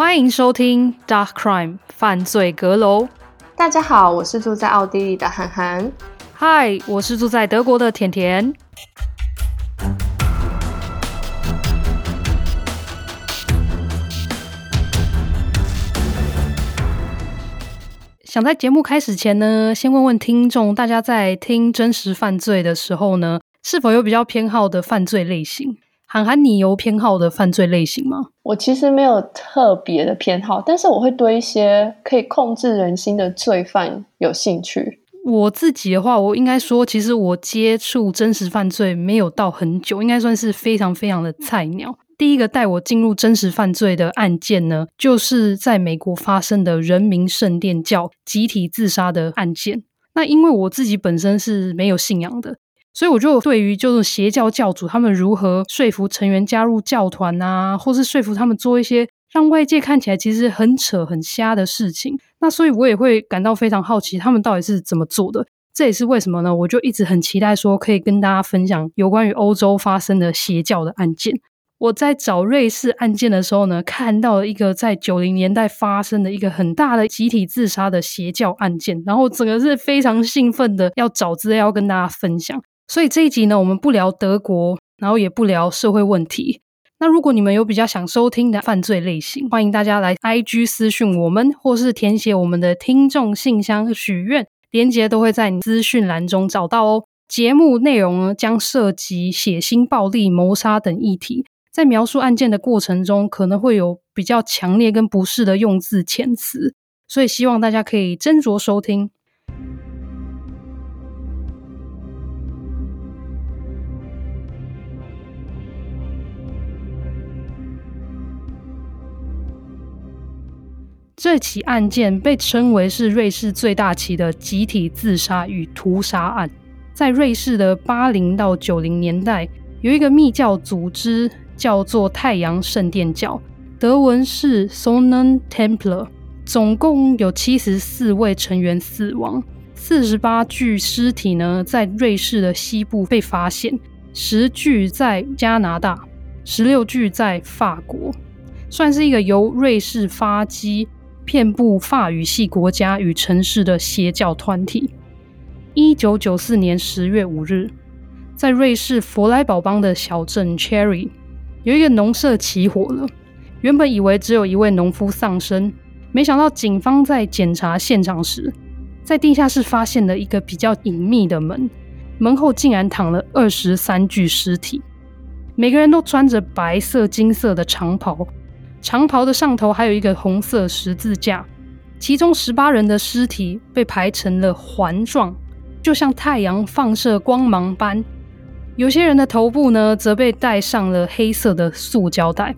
[0.00, 3.04] 欢迎收听《Dark Crime 犯罪阁楼》。
[3.54, 5.92] 大家好，我是住在奥地利的涵涵。
[6.32, 8.54] 嗨，我是住在德国的甜甜。
[18.24, 25.76] 想在节目开始前呢，先问问听众，大家在听真实犯罪的时候呢，是否有比较偏好的犯罪类型？
[26.12, 28.30] 涵涵，你有偏好的犯罪类型吗？
[28.42, 35.02] 我其实没有特别的偏好，但是我会对一些可以控制人心的罪犯有兴趣。
[35.24, 41.96] 我自己的话，我应该说，其实我接触真实犯罪没有到很久，应该算是非常非常的菜鸟。
[42.18, 49.84] 第一个带我进入真实犯罪的案件呢，就是在美国发生的人民圣殿教集体自杀的案件。
[50.16, 52.56] 那因为我自己本身是没有信仰的。
[52.92, 65.46] 所以我就对于就是邪教教主他们如何说服成员加入教团啊，或是说服他们做一些让外界看起来其实很扯很瞎的事情，那所以我也会感到非常好奇，他们到底是怎么做的。
[65.72, 66.52] 这也是为什么呢？
[66.54, 71.32] 我就一直很期待说可以跟大家分享有关于欧洲发生的邪教的案件。
[71.78, 82.60] 我在找瑞士案件的时候呢，看到了一个在九零年代发生的一个很大的集体自杀的邪教案件，然后整个是非常兴奋的要找资料跟大家分享。
[82.90, 86.60] 所以这一集呢，我们不聊德国，然后也不聊社会问题。
[86.98, 97.04] 那如果你们有比较想收听的犯罪类型，欢迎大家来 IG 私讯我们，或是填写我们的听众信箱许愿，连结都会在你资讯栏中找到哦。
[97.28, 106.74] 节目内容呢，将涉及血腥、暴力、谋杀等议题，在描述案件的过程中，可能会有比较强烈跟不适的用字遣词，
[107.06, 109.10] 所以希望大家可以斟酌收听。
[121.22, 126.48] 这起案件被称为是瑞士最大起的集体自杀与屠杀案。
[126.94, 129.46] 在瑞士的八零到九零年代，
[129.82, 133.38] 有一个密教组织叫做太阳圣殿教，
[133.78, 136.08] 德文是 Sonnentempler，
[136.46, 139.44] 总共有七十四位成员死亡，
[139.74, 143.78] 四十八具尸体呢在瑞士的西部被发现，
[144.14, 146.02] 十具在加拿大，
[146.46, 148.10] 十六具在法国，
[148.70, 150.88] 算是一个由瑞士发迹。
[151.24, 154.90] 遍布法语系国家与城市的邪教团体。
[155.74, 157.70] 一九九四年十月五日，
[158.34, 161.08] 在瑞士弗莱堡邦的小镇 Cherry，
[161.62, 163.06] 有一个农舍起火了。
[163.60, 165.72] 原本以为只有一位农夫丧生，
[166.12, 168.52] 没想到警方在检查现场时，
[169.04, 171.68] 在地下室发现了一个比较隐秘的门，
[172.18, 174.82] 门后竟然躺了二十三具尸体，
[175.54, 178.26] 每个人都穿着白色、金色的长袍。
[178.82, 181.44] 长袍的上头还有一个红色十字架，
[181.98, 185.34] 其中十八人的尸体被排成了环状，
[185.82, 188.02] 就像太阳放射光芒般。
[188.76, 192.54] 有些人的头部呢，则被戴上了黑色的塑胶袋。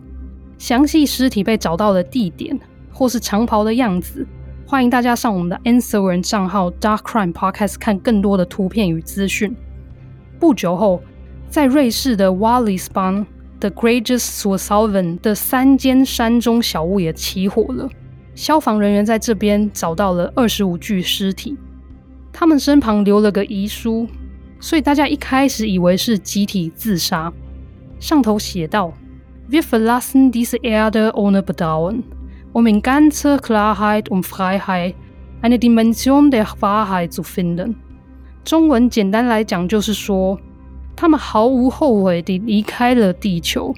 [0.58, 2.56] 详细尸体被找到的地点
[2.92, 4.24] 或是长袍的样子，
[4.64, 9.56] 欢迎大家上我们的 Instagram 账号 Dark Crime Podcast 看更多的图片与资讯。
[10.38, 11.02] 不久后，
[11.48, 13.26] 在瑞士的 Wallisbon
[13.62, 17.88] The Gräges Zursalven 的三间山中小屋也起火了，
[18.34, 21.56] 消防人员在这边找到了二十五具尸体，
[22.32, 24.08] 他们身旁留了个遗书，
[24.58, 27.32] 所以大家一开始以为是集体自杀。
[28.00, 28.92] 上头写道
[29.48, 32.02] ：Wir verlassen diese Erde ohne Bedauern,
[32.52, 34.94] um in ganzer Klarheit und Freiheit
[35.40, 37.76] eine Dimension der Wahrheit zu finden。
[38.42, 40.40] 中文简单来讲就是说。
[41.02, 43.74] 他们毫无后悔地离开了地球，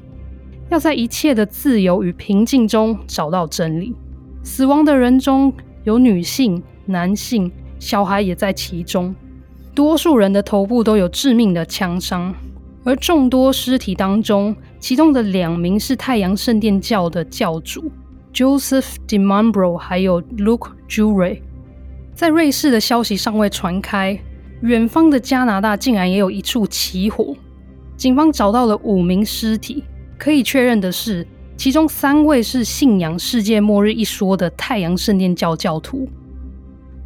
[0.68, 3.94] 要在一切的自由与平静中找到真理。
[4.42, 5.50] 死亡的人中
[5.84, 9.14] 有女性、男性、小孩也在其中。
[9.74, 12.34] 多数人的头部都有致命的枪伤，
[12.84, 17.90] 而众多尸体当中，其中的两名是太阳圣殿教的教主
[18.34, 21.40] Joseph Di Mambro，还有 Luke Jure。
[22.14, 24.20] 在瑞士的消息尚未传开。
[24.64, 27.36] 远方的加拿大竟然也有一处起火，
[27.98, 29.84] 警方找到了五名尸体。
[30.16, 36.08] 可以确认的是，其中三位是信仰世界末日一说的太阳圣殿教教徒。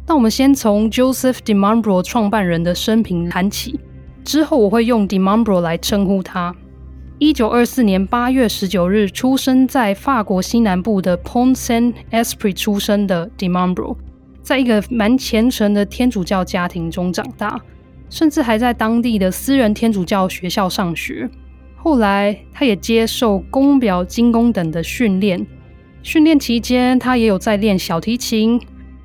[0.07, 3.77] 那我们先从 Joseph Di Mambro 创办人的生平谈起，
[4.23, 6.55] 之后我会用 Di Mambro 来称呼他。
[7.17, 13.97] 一九二四年八月十九日出生在法国西南部的 Pont-Saint-Esprit 出生的 Di Mambro。
[14.49, 17.61] 在一个蛮虔诚的天主教家庭中长大，
[18.09, 21.29] 甚至还在当地的私人天主教学校上学。
[21.75, 25.45] 后来，他也接受钟表、金工等的训练，
[26.01, 28.59] 训练期间，他也有在练小提琴。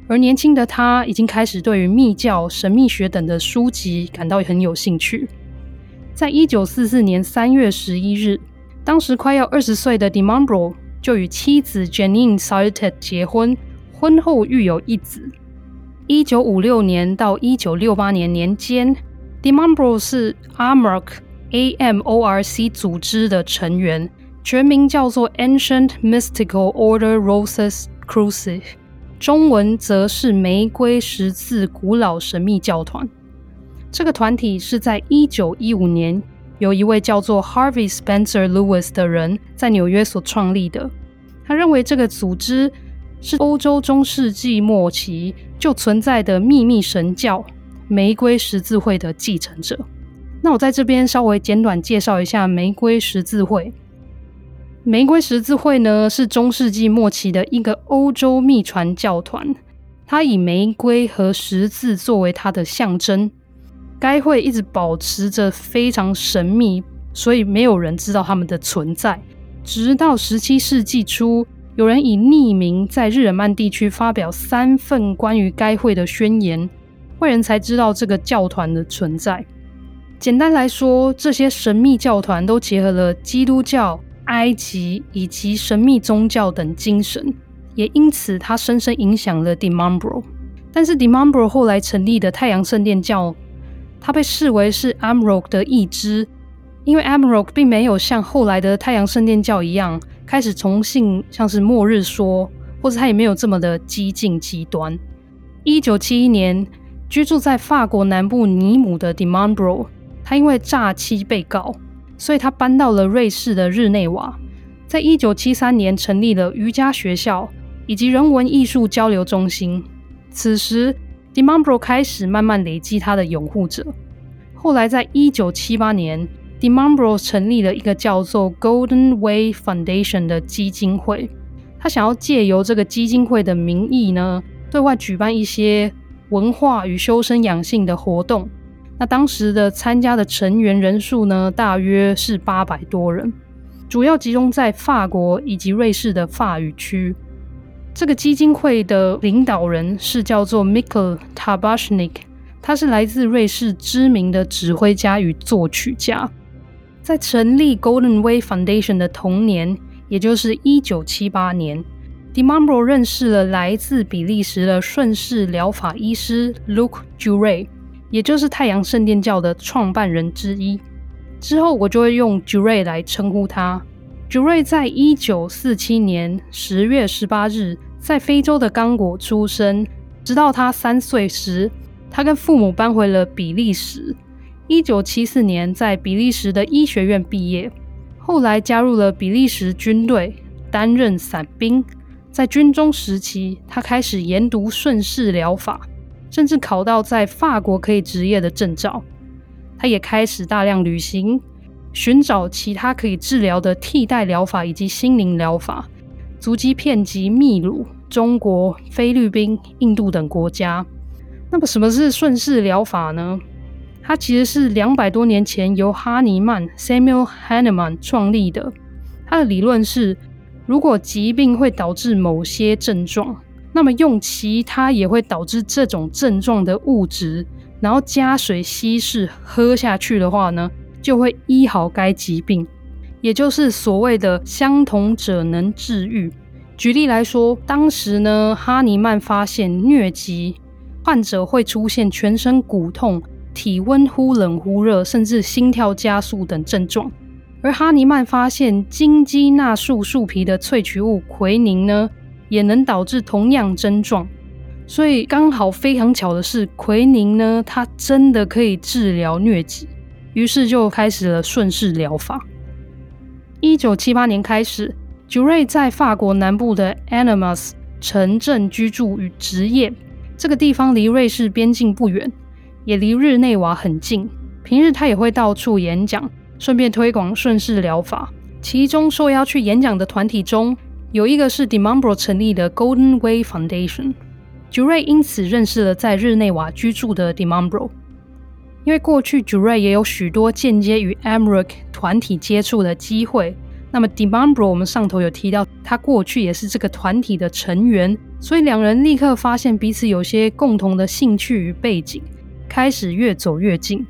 [0.08, 5.29] 而年轻的他已经开始对于密教、神秘学等的书籍感到很有兴趣。
[6.14, 8.41] 在一九四四年三月十一日，
[8.82, 13.55] 当时快要二十岁的 Di Mambro 就与妻子 Janine Sartett 结婚，
[14.05, 15.27] 婚后育有一子。
[16.06, 18.95] 一九五六年到一九六八年年间
[19.43, 21.05] ，Demambro 是 AMORC
[21.51, 24.11] A-M-O-R-C 组织的成员，
[24.43, 28.61] 全名叫做 Ancient Mystical Order Roses Crucis，。
[29.19, 33.09] 中文则是玫瑰十字古老神秘教团。
[33.91, 36.23] 这个团体是在一九一五年
[36.59, 40.91] 由一位叫做 Harvey Spencer Lewis 的人在纽约所创立的。
[41.47, 42.71] 他认为这个组织
[43.25, 47.43] 是欧洲中世纪末期就存在的秘密神教
[47.88, 49.79] 玫瑰十字会的继承者。
[50.43, 53.73] 那我在这边稍微简短介绍一下玫瑰十字会。
[54.82, 59.55] 玫瑰十字会呢，是中世纪末期的一个欧洲秘传教团，
[60.06, 63.31] 它以玫瑰和十字作为它的象征。
[63.99, 66.82] 该会一直保持着非常神秘，
[67.15, 69.19] 所以没有人知道他们的存在。
[69.65, 76.69] 直到十七世纪初，有人以匿名在日耳曼地区发表三份关于该会的宣言，
[77.19, 79.44] 会人才知道这个教团的存在。
[80.19, 84.00] 简单来说，这些神秘教团都结合了基督教。
[84.26, 87.35] 埃及以及神秘宗教等精神，
[87.75, 90.23] 也因此他深深影响了 Di Mambro。
[90.73, 93.35] 但是 Di Mambro 后来成立的太阳圣殿教，
[94.00, 96.27] 它被视为是 AMORC 的一支，
[96.85, 102.50] 因为 AMORC 并没有像后来的太阳圣殿教一样开始崇信像是末日说，
[102.82, 104.99] 或者他也没有这么的激进极端。
[105.62, 106.67] 一九七一年，
[107.09, 109.87] 居住在法国南部尼姆的 Di Mambro，
[110.23, 111.75] 他因为诈欺被告。
[112.17, 114.38] 所以他搬到了瑞士的日内瓦，
[114.87, 117.50] 在一九七三年成立了瑜伽学校
[117.87, 119.82] 以及人文艺术交流中心。
[120.31, 120.94] 此时
[121.35, 123.85] ，Di Mambro 开始慢慢累积他的拥护者。
[124.55, 126.27] 后来，在一九七八年
[126.65, 131.29] ，Di Mambro 成立了一个叫做 Golden Way Foundation 的基金会。
[131.79, 135.93] 他想要借由这个基金会的名义呢，对外举办一些
[136.31, 138.49] 文化与修身养性的活动。
[138.99, 143.31] 那当时的参加的成员人数呢，大约是八百多人，
[143.87, 147.15] 主要集中在法国以及瑞士的法语区。
[147.93, 152.13] 这个基金会的领导人是叫做 Michel Tabashnik，
[152.63, 156.31] 他是来自瑞士知名的指挥家与作曲家。
[157.05, 159.77] 在成立 Golden Way Foundation 的同年，
[160.09, 161.85] 也就是一九七八年
[162.33, 167.69] ，Di Mambro 认识了来自比利时的顺势疗法医师 Luke Jouret。
[168.11, 170.81] 也就是太阳圣殿教的创办人之一。
[171.41, 173.83] 之后我就会用 Jure 来称呼他。
[174.31, 179.87] Jure 在一九四七年十月十八日在非洲的刚果出生，
[180.25, 181.71] 直到他三岁时，
[182.11, 184.17] 他跟父母搬回了比利时。
[184.67, 187.71] 一九七四年在比利时的医学院毕业，
[188.19, 190.35] 后来加入了比利时军队，
[190.71, 191.85] 担任伞兵。
[192.31, 195.81] 在军中时期，他开始研读顺势疗法。
[196.31, 199.01] 甚至考到在法国可以执业的证照，
[199.79, 201.41] 他也开始大量旅行，
[201.93, 205.89] 寻找其他可以治疗的替代疗法以及心灵疗法，
[206.41, 210.85] 足迹遍及秘鲁、中国、菲律宾、印度等国家。
[211.53, 213.39] 那么，什么是顺势疗法呢？
[214.06, 218.73] 它其实是两百多年前由哈尼曼 （Samuel Hahnemann） 创立的。
[219.27, 220.17] 他的理论是，
[220.67, 223.34] 如果疾病会导致某些症状。
[223.77, 227.44] 那么用其他也会导致这种症状的物质，
[227.81, 230.70] 然后加水稀释喝下去的话呢，
[231.03, 232.65] 就会医好该疾病，
[233.20, 236.32] 也就是所谓的相同者能治愈。
[236.77, 240.55] 举例来说，当时呢，哈尼曼发现疟疾
[241.03, 243.20] 患者会出现全身骨痛、
[243.55, 247.11] 体温忽冷忽热，甚至心跳加速等症状，
[247.63, 252.11] 而哈尼曼发现金鸡纳树树皮的萃取物奎宁呢，
[252.49, 254.27] 也能导致同样症状，
[254.87, 259.89] 所以刚好非常巧的是，奎宁呢，它真的可以治疗疟疾，
[260.34, 262.39] 于是就开始了顺势疗法。
[263.61, 264.94] 一九七八年开始
[265.27, 269.91] 杰瑞在法国南部的 Animas 城镇居住与职业，
[270.37, 272.31] 这个地方离瑞士边境不远，
[272.84, 274.29] 也离日内瓦很近。
[274.62, 278.32] 平日他也会到处演讲，顺便推广顺势疗法。
[278.60, 280.76] 其中受邀去演讲的团体中，
[281.12, 284.14] 有一个是 Di Mambro 成立的 Golden Way Foundation。
[284.70, 287.91] j u r e 因此认识了在日内瓦居住的 Di Mambro。
[288.84, 293.56] 因为过去 j u r e 也有许多间接与 AMORC 团体接触的机会，
[293.91, 302.20] 那么 Dimambro 我们上头有提到，他过去也是这个团体的成员，所以两人立刻发现彼此有些共同的兴趣与背景，
[302.75, 304.05] 开始越走越近。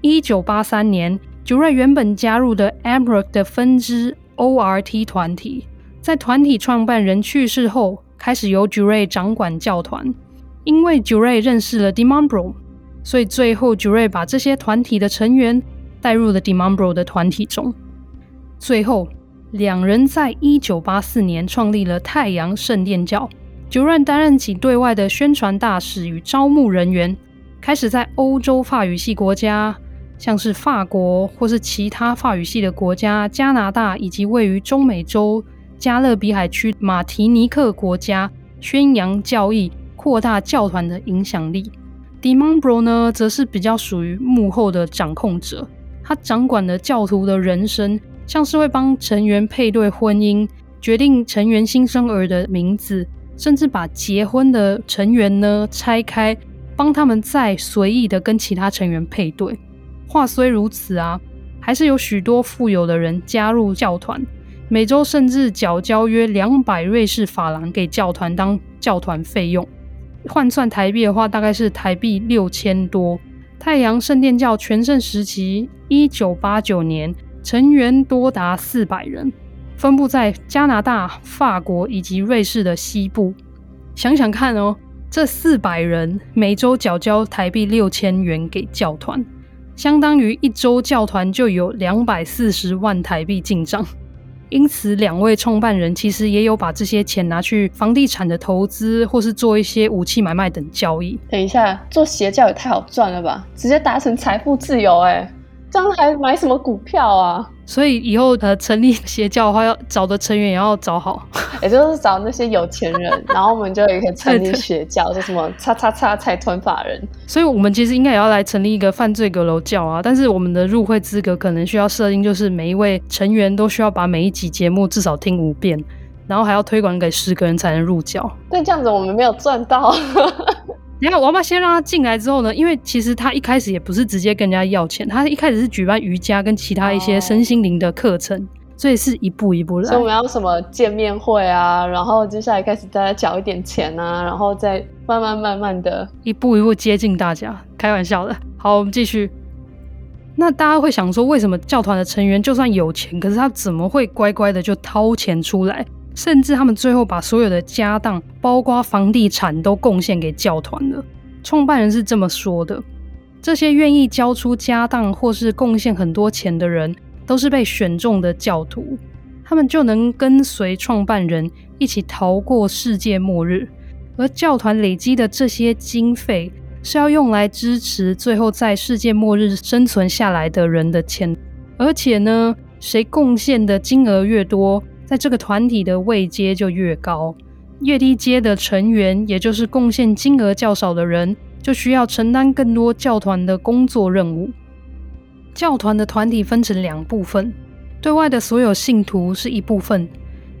[0.00, 5.66] 一九八三年，Jure 原本加入的 a m r o c 的分支 ORT 团体，
[6.00, 10.14] 在团体创办人去世后，开始由 Jure 掌管教团。
[10.64, 12.54] 因为 Jure 认识了 Dimambro，
[13.04, 15.62] 所以最后 Jure 把这些团体的成员
[16.00, 17.74] 带入了 Dimambro 的团体中。
[18.58, 19.06] 最后。
[19.52, 23.30] 两人在一九八四年创立了太阳圣殿教
[23.70, 27.16] ，Jure 担任起对外的宣传大使与招募人员，
[27.66, 29.76] 开始在欧洲法语系国家，
[30.18, 35.44] 像是法国或是其他法语系的国家，加拿大以及位于中美洲
[35.76, 38.30] 加勒比海区马提尼克国家
[38.60, 41.68] 宣扬教义，扩大教团的影响力。
[42.22, 45.66] Dimambro 呢，则是比较属于幕后的掌控者，
[46.04, 47.98] 他掌管了教徒的人生。
[48.28, 50.48] 像是会帮成员配对婚姻，
[50.80, 53.04] 决定成员新生儿的名字，
[53.36, 56.36] 甚至把结婚的成员呢拆开，
[56.76, 59.58] 帮他们再随意的跟其他成员配对。
[60.06, 61.18] 话虽如此啊，
[61.58, 64.24] 还是有许多富有的人加入教团，
[64.68, 69.66] 每周甚至缴交约两百瑞士法郎给教团当教团费用，
[70.28, 73.18] 换算台币的话，大概是台币六千多。
[73.58, 77.14] 太阳圣殿教全盛时期，一九八九年。
[77.42, 79.32] 成员多达四百人，
[79.76, 83.32] 分布在加拿大、法国以及瑞士的西部。
[83.94, 84.74] 想想看哦，
[85.10, 89.24] 这四百人每周缴交台币六千元给教团，
[89.74, 93.84] 相当于一周教团就有两百四十万台币进账。
[94.48, 101.18] 因此，两位创办人其实也有把这些钱拿去房地产的投资，或是做一些武器买卖等交易。
[101.28, 103.44] 等一下，做邪教也太好赚了吧！
[103.56, 105.28] 直接达成财富自由哎。
[105.70, 107.50] 这样还买什么股票啊？
[107.66, 111.20] 所以以后呃成立邪教的话，要找的成员也要找好，
[111.60, 117.02] 也就是找那些有钱人， 然后我们就也可以成立邪教，就什么叉叉叉财团法人。
[117.26, 120.00] 所以我们其实应该也要来成立一个犯罪阁楼教啊！
[120.00, 125.82] 但是我们的入会资格可能需要设定，就是每一位成员都需要把每一集节目至少听五遍，
[126.28, 128.30] 然后还要推广给十个人才能入教。
[128.48, 129.92] 但这样子我们没有赚到。
[130.98, 138.46] 你看，我们先让他进来之后呢，因为其实他一开始也不是直接跟人家要钱，他一开始是举办瑜伽跟其他一些身心灵的课程，哦，
[138.78, 139.88] 所以是一步一步来。
[139.88, 147.54] 所以我们要什么见面会啊，然后接下来开始大家缴一点钱啊，然后再慢慢慢慢的一步一步接近大家。
[147.76, 149.30] 开玩笑的，好，我们继续。
[150.34, 155.84] 那大家会想说，为什么教团的成员就算有钱，可是他怎么会乖乖的就掏钱出来？
[156.16, 161.04] 甚至他们最后把所有的家当，包括房地产，都贡献给教团了。
[161.44, 162.82] 创办人是这么说的：
[163.40, 166.92] 这些愿意交出家当或是贡献很多钱的人，
[167.26, 168.98] 都是被选中的教徒，
[169.44, 173.68] 他们就能跟随创办人一起逃过世界末日。
[174.16, 176.50] 而教团累积的这些经费，
[176.82, 181.36] 是要用来支持最后在世界末日生存下来的人的钱。
[181.76, 187.34] 而且呢，谁贡献的金额越多，在这个团体的位阶就越高，
[187.80, 194.50] 越低阶的成员，也就是贡献金额较少的人，就需要承担更多教团的工作任务。
[195.54, 197.54] 教团的团体分成两部分，
[198.02, 200.06] 对外的所有信徒是一部分，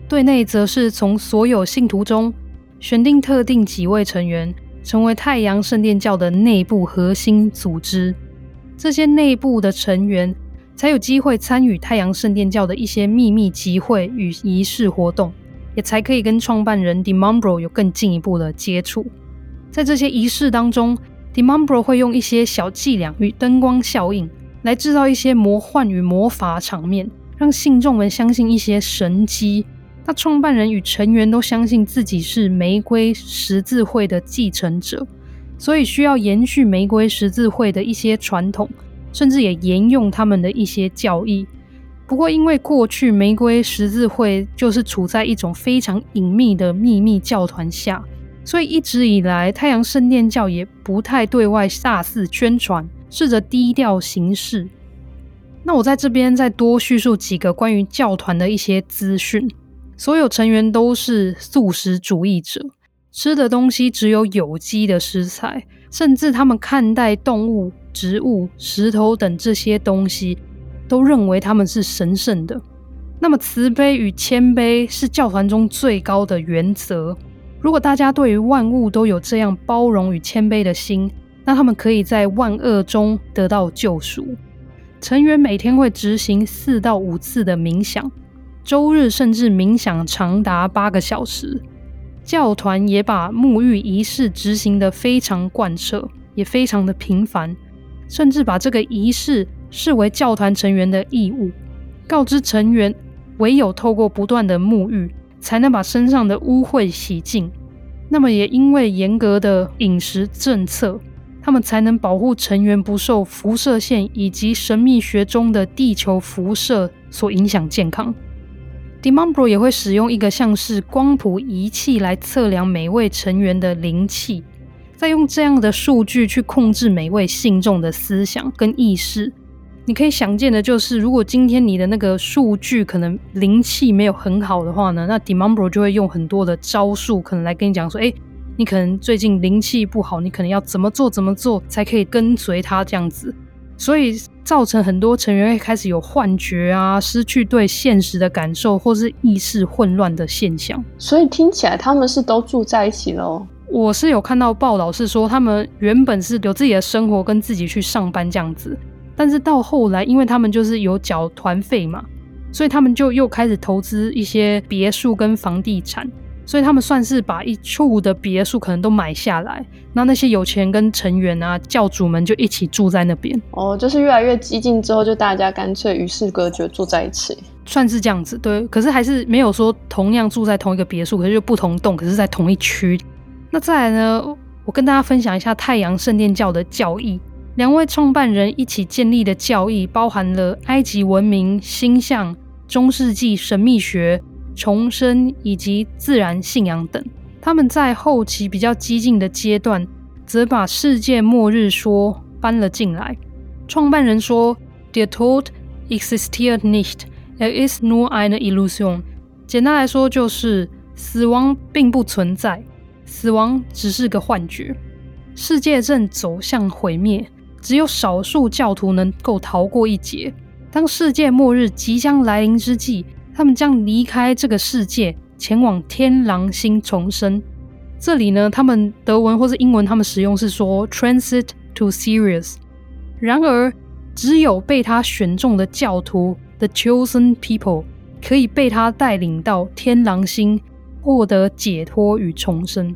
[0.08, 2.32] 对内则是从所有信徒中
[2.78, 8.14] 选定特定几位成员，成为太阳圣殿教的内部核心组织。
[8.76, 10.34] 这些内部的成员，
[10.76, 15.32] 才有机会参与太阳圣殿教的一些秘密集会与仪式活动，
[15.74, 19.06] 也才可以跟创办人 Dimambro 有更进一步的接触。
[19.70, 20.96] 在这些仪式当中
[21.34, 24.28] ，Dimambro 会用一些小伎俩与灯光效应
[24.62, 29.64] 来制造一些魔幻与魔法场面，让信众们相信一些神迹。
[30.04, 35.06] 那创办人与成员都相信自己是玫瑰十字会的继承者，
[35.56, 38.68] 所以需要延续玫瑰十字会的一些传统。
[39.16, 41.46] 甚至也沿用他们的一些教义。
[42.06, 48.04] 不过，因为过去玫瑰十字会就是处在一种非常隐秘的秘密教团下，
[48.44, 54.68] 所以一直以来太阳圣殿教也不太对外大肆宣传，试着低调行事。
[55.64, 59.50] 那我在这边再多叙述几个关于教团的一些资讯。
[59.96, 62.60] 所有成员都是素食主义者，
[63.10, 67.72] 吃的东西只有有机的食材，甚至他们看待动物。
[67.96, 70.36] 植物、石头等这些东西，
[70.86, 72.60] 都认为他们是神圣的。
[73.18, 77.16] 那么，慈悲与谦卑是教团中最高的原则。
[77.58, 81.10] 如果大家对于万物都有这样包容与谦卑的心，
[81.42, 84.36] 那他们可以在万恶中得到救赎。
[85.00, 88.12] 成员每天会执行四到五次的冥想，
[88.62, 91.62] 周日甚至冥想长达八个小时。
[92.22, 97.56] 教团也把沐浴仪式执行得非常贯彻，也非常的频繁，
[98.08, 101.50] 甚至把这个仪式视为教团成员的义务，
[102.06, 102.94] 告知成员
[103.38, 105.10] 唯有透过不断的沐浴，
[105.40, 107.50] 才能把身上的污秽洗净。
[108.08, 111.00] 那么也因为严格的饮食政策，
[111.42, 118.14] 他们才能保护成员不受辐射线以及神秘学中的地球辐射所影响健康。
[119.02, 124.42] Dimambro 也会使用一个像是光谱仪器来测量每位成员的灵气，
[124.96, 129.32] 再用这样的数据去控制每位信众的思想跟意识。
[129.84, 138.12] 你可以想见的就是，如果今天你的那个数据可能灵气没有很好的话呢，那 Dimambro 就会用很多的招数，可能来跟你讲说，哎，
[138.56, 143.32] 你可能最近灵气不好，你可能要怎么做怎么做才可以跟随他这样子。
[143.78, 150.82] 所以造成很多成员会开始有幻觉啊，失去对现实的感受，或是意识混乱的现象。
[150.98, 153.46] 所以听起来他们是都住在一起喽？
[153.68, 158.76] 我是有看到报道是说，他们原本是有自己的生活，跟自己去上班这样子。
[159.14, 162.04] 但是到后来，因为他们就是有缴团费嘛，
[162.52, 166.08] 所以他们就又开始投资一些别墅跟房地产。
[166.48, 173.36] 所以他们算是把一处的别墅可能都买下来，那那些有钱跟成员啊、教主们就一起住在那边。
[173.50, 178.38] 哦，就是越来越激进之后，就大家干脆与世隔绝，住在一起，算是这样子。
[178.38, 182.96] 对，可是还是没有说同样住在同一个别墅，可是就不同栋，可是在同一区。
[183.50, 187.20] 那再来呢，我跟大家分享一下太阳圣殿教的教义。
[187.56, 192.36] 两位创办人一起建立的教义，包含了埃及文明、星象、
[192.68, 194.22] 中世纪神秘学。
[194.58, 197.04] 重生以及自然信仰等，
[197.42, 199.86] 他们在后期比较激进的阶段，
[200.24, 203.14] 则把世界末日说搬了进来。
[203.68, 204.56] 创办人说
[204.94, 205.48] ：“Der Tod
[205.90, 207.00] existiert nicht,
[207.38, 209.02] er ist nur eine Illusion。”
[209.46, 212.62] 简单来说，就是死亡并不存在，
[213.06, 214.76] 死亡只是个幻觉。
[215.34, 217.26] 世界正走向毁灭，
[217.62, 220.32] 只有少数教徒能够逃过一劫。
[220.70, 227.42] 当世界末日即将来临之际，他们将离开这个世界，前往天狼星重生。
[227.98, 232.56] 这里呢，他们德文或是英文，他们使用是说 “transit to Sirius”。
[233.18, 233.72] 然而，
[234.14, 237.84] 只有被他选中的教徒 （the chosen people）
[238.22, 240.60] 可以被他带领到天狼星，
[241.06, 242.92] 获得解脱与重生。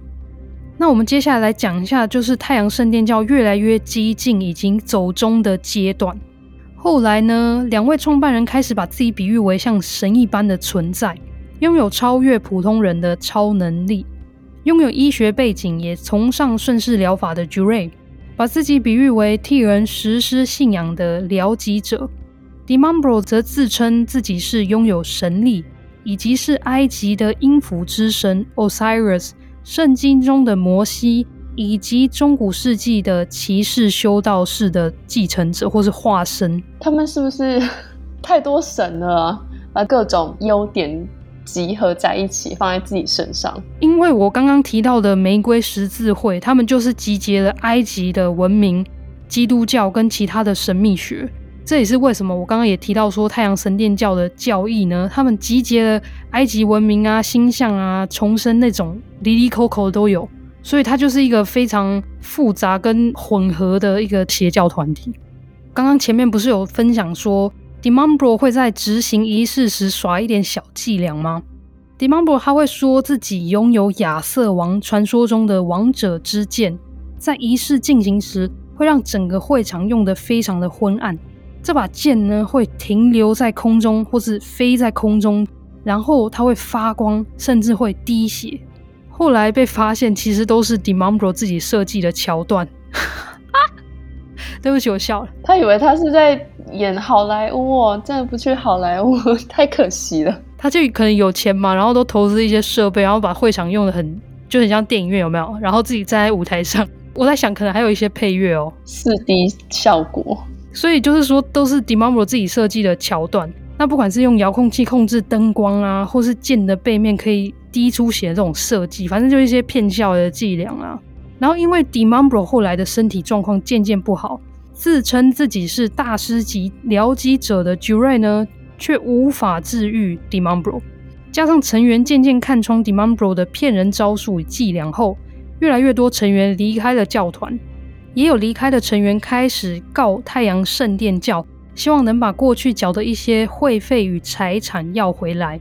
[0.76, 6.18] 那我们接下来来讲一下，就是太阳圣殿教越来越激进，已经走中的阶段。
[6.74, 11.16] 后来呢，两位创办人开始把自己比喻为像神一般的存在，
[11.60, 14.04] 拥有超越普通人的超能力，
[14.64, 17.88] 拥有医学背景，也崇尚顺势疗法的 Jure，
[18.34, 22.10] 把自己比喻为替人实施信仰的疗己者。
[22.66, 25.64] Dimambro 则自称自己是拥有神力，
[26.10, 29.30] 以及是埃及的音符之神 Osiris，
[29.62, 31.24] 圣经中的摩西。
[31.56, 37.60] 以及中古世纪的骑士修道士的继承者，或是化身，他们是不是
[38.22, 39.40] 太多神了啊？
[39.72, 41.06] 把各种优点
[41.44, 43.60] 集合在一起，放在自己身上？
[43.80, 48.86] 因为我刚刚提到的玫瑰十字会，他们就是集结了埃及的文明、
[49.28, 51.30] 基督教跟其他的神秘学。
[51.70, 60.28] 这也是为什么我刚刚也提到说，太阳神殿教的教义呢，他们集结了埃及文明啊、星象啊、重生那种，哩哩抠抠都有。
[60.64, 65.12] 所以它就是一个非常复杂跟混合的一个邪教团体。
[65.72, 67.48] 刚刚前面不是有分享说
[67.80, 71.40] d e m a m b r o 会在执行仪式时耍一点小伎俩吗
[71.96, 76.76] d e m a m b r o 他会说自己拥有亚瑟王传说中的王者之剑，
[77.16, 81.16] 在仪式进行时会让整个会场用得非常的昏暗。
[81.62, 85.46] 这把剑呢会停留在空中，或是飞在空中，
[85.84, 88.58] 然后它会发光，甚至会滴血。
[89.08, 92.66] 后来被发现，其实都是 Demambro 自己设计的桥段。
[94.62, 95.28] 对不起，我笑了。
[95.42, 99.16] 他以为他是在演好莱坞哦，真的不去好莱坞，
[99.48, 100.40] 太可惜了。
[100.58, 105.56] 他就可能有钱嘛，然后都投资一些设备，然后把会场用的很，就很像电影院，有没有？
[105.60, 106.86] 然后自己站在舞台上。
[107.14, 110.42] 我在想，可能还有一些配乐哦，四 D 效果。
[110.72, 113.52] 所以就是说，都是 Dimambro 自己设计的桥段。
[113.78, 117.54] 那不管是用遥控器控制灯光啊，或是剑的背面可以。
[117.72, 121.00] 滴出血的这种设计，反正就一些骗笑的伎俩啊。
[121.38, 124.40] 然后因为 Dimambro 后来的身体状况渐渐不好，
[124.72, 128.44] 自称自己是大师级疗己者的 Jure 呢，
[128.76, 130.80] 却无法治愈 Dimambro。
[131.30, 135.16] 加上成员渐渐看穿 Dimambro 的骗人招数与伎俩后，
[135.60, 137.56] 越来越多成员离开了教团，
[138.14, 141.44] 也有离开的成员开始告太阳圣殿教
[141.74, 145.60] 希望能把过去缴的一些会费与财产要回来。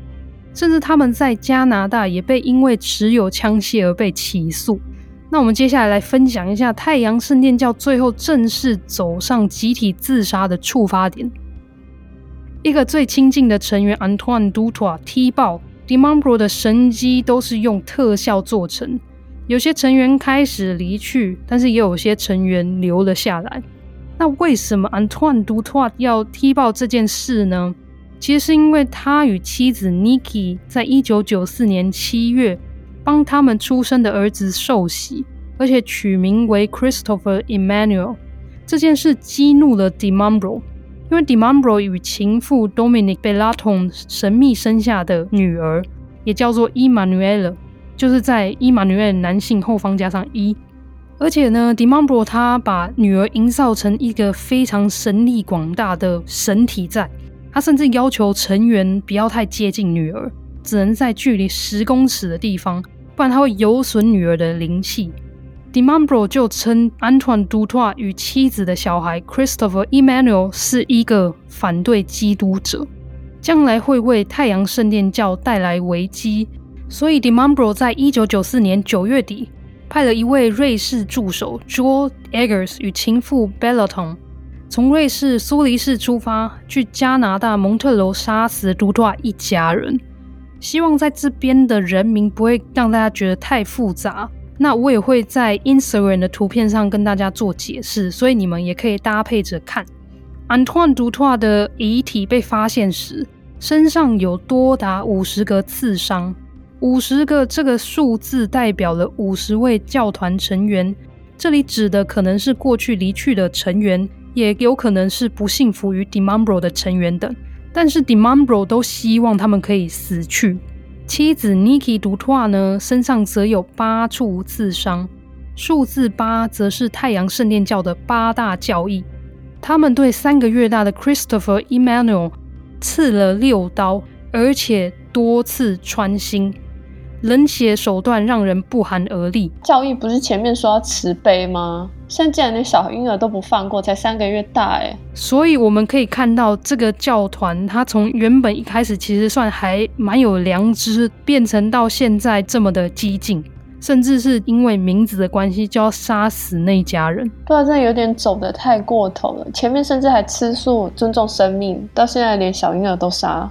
[0.53, 4.79] 甚至他们在加拿大也被因为持有枪械而被起诉。
[5.29, 11.29] 那我们接下来来分享一下太阳圣殿教最后正式走上集体自杀的触发点。
[12.63, 18.99] 一个最亲近的成员 Antoine Doutroux 踢爆 Dimambro 的神机都是用特效做成，
[19.49, 23.63] 有些成员开始离去，但是也有些成员留了下来。
[24.19, 27.73] 那为什么 Antoine Doutroux 要踢爆这件事呢？
[28.19, 32.59] 其实是因为他与妻子 Niki 在一九九四年七月
[33.03, 35.25] 帮他们出生的儿子受洗，
[35.57, 38.17] 而且取名为 Christopher Emmanuel。
[38.67, 40.61] 这件事激怒了 Dimambro，
[41.09, 45.83] 因为 Dimambro 与情妇 Dominique Bellaton 神秘生下的女儿
[46.23, 47.55] 也叫做 Emmanuelle，
[47.99, 50.55] 就是在 Emmanuel 男性后方加上一。
[51.17, 57.09] 而且呢，Dimambro 他把女儿营造成一个非常神力广大的神体在。
[57.51, 60.31] 他甚至要求成员不要太接近女儿，
[60.63, 62.81] 只能在距离十公尺的地方，
[63.17, 65.11] 不然他会有损女儿的灵气。
[65.73, 72.87] Dimambro 就称 Antoine Doutroux 与妻子的小孩 Christopher Emmanuel 是一个反对基督者，
[73.41, 76.47] 将来会为太阳圣殿教带来危机。
[76.89, 79.49] 所以 Dimambro 在一九九四年九月底
[79.87, 84.17] 派了一位瑞士助手 Joel Eggers 与情妇 Bellaton。
[84.67, 89.99] 从瑞士苏黎世出发，去加拿大蒙特娄杀死杜托瓦一家人，
[90.59, 94.29] 希望在这边的人民不会让大家觉得太复杂。
[94.57, 99.85] 那我也会在 Instagram 的图片上跟大家做解释，所以你们也可以搭配着看。
[100.49, 103.25] Antoine 杜托瓦的遗体被发现时，
[103.59, 106.35] 身上有多达五十个刺伤，
[106.81, 110.95] 五十个这个数字代表了五十位教团成员，
[111.37, 114.07] 这里指的可能是过去离去的成员。
[114.35, 117.35] 也有可能是不信服于 Dimambro 的成员等，
[117.73, 120.57] 但是 Dimambro 都希望他们可以死去。
[121.07, 125.09] 妻子 Niki Doutroux 呢，身上则有八处刺伤，
[125.55, 129.03] 数字八则是太阳圣殿教的八大教义。
[129.59, 132.31] 他们对三个月大的 Christopher Emmanuel
[132.79, 136.53] 刺了六刀，而且多次穿心。
[137.21, 139.51] 冷血手段让人不寒而栗。
[139.63, 141.89] 教义不是前面说要慈悲吗？
[142.07, 144.97] 现在竟然连小婴儿都不放过，才三个月大哎！
[145.13, 153.43] 所以我们可以看到，这个教团它从原本一开始其实算还蛮有良知，变成到现在这么的激进，
[153.79, 157.29] 甚至是因为名字的关系就要杀死那一家人。
[157.45, 159.45] 不然真的有点走得太过头了。
[159.53, 163.47] 前面甚至还吃素、尊重生命，到现在连小婴儿都杀。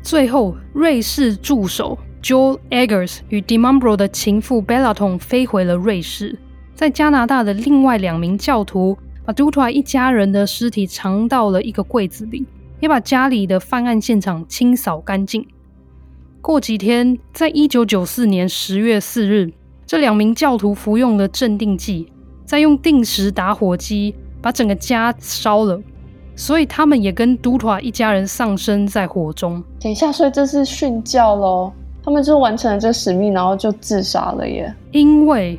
[0.00, 1.98] 最后，瑞士助手。
[2.24, 6.38] Joel Eggers 与 Dimambro 的情妇 Bellaton 飞回了瑞士，
[6.74, 12.46] 在加拿大的另外两名教徒把 Dutra 一家人的尸体藏到了一个柜子里，
[12.80, 15.46] 也把家里的犯案现场清扫干净。
[16.40, 19.52] 过几天，在一九九四年十月四日，
[19.84, 22.10] 这两名教徒服用了镇定剂，
[22.46, 25.78] 再用定时打火机把整个家烧了，
[26.34, 29.62] 所以他们也跟 Dutra 一家人丧生在火中。
[29.78, 31.70] 等一下，所以这是训教喽？
[32.04, 34.72] 他们就完成了这使命，然后就自杀了耶。
[34.92, 35.58] 因为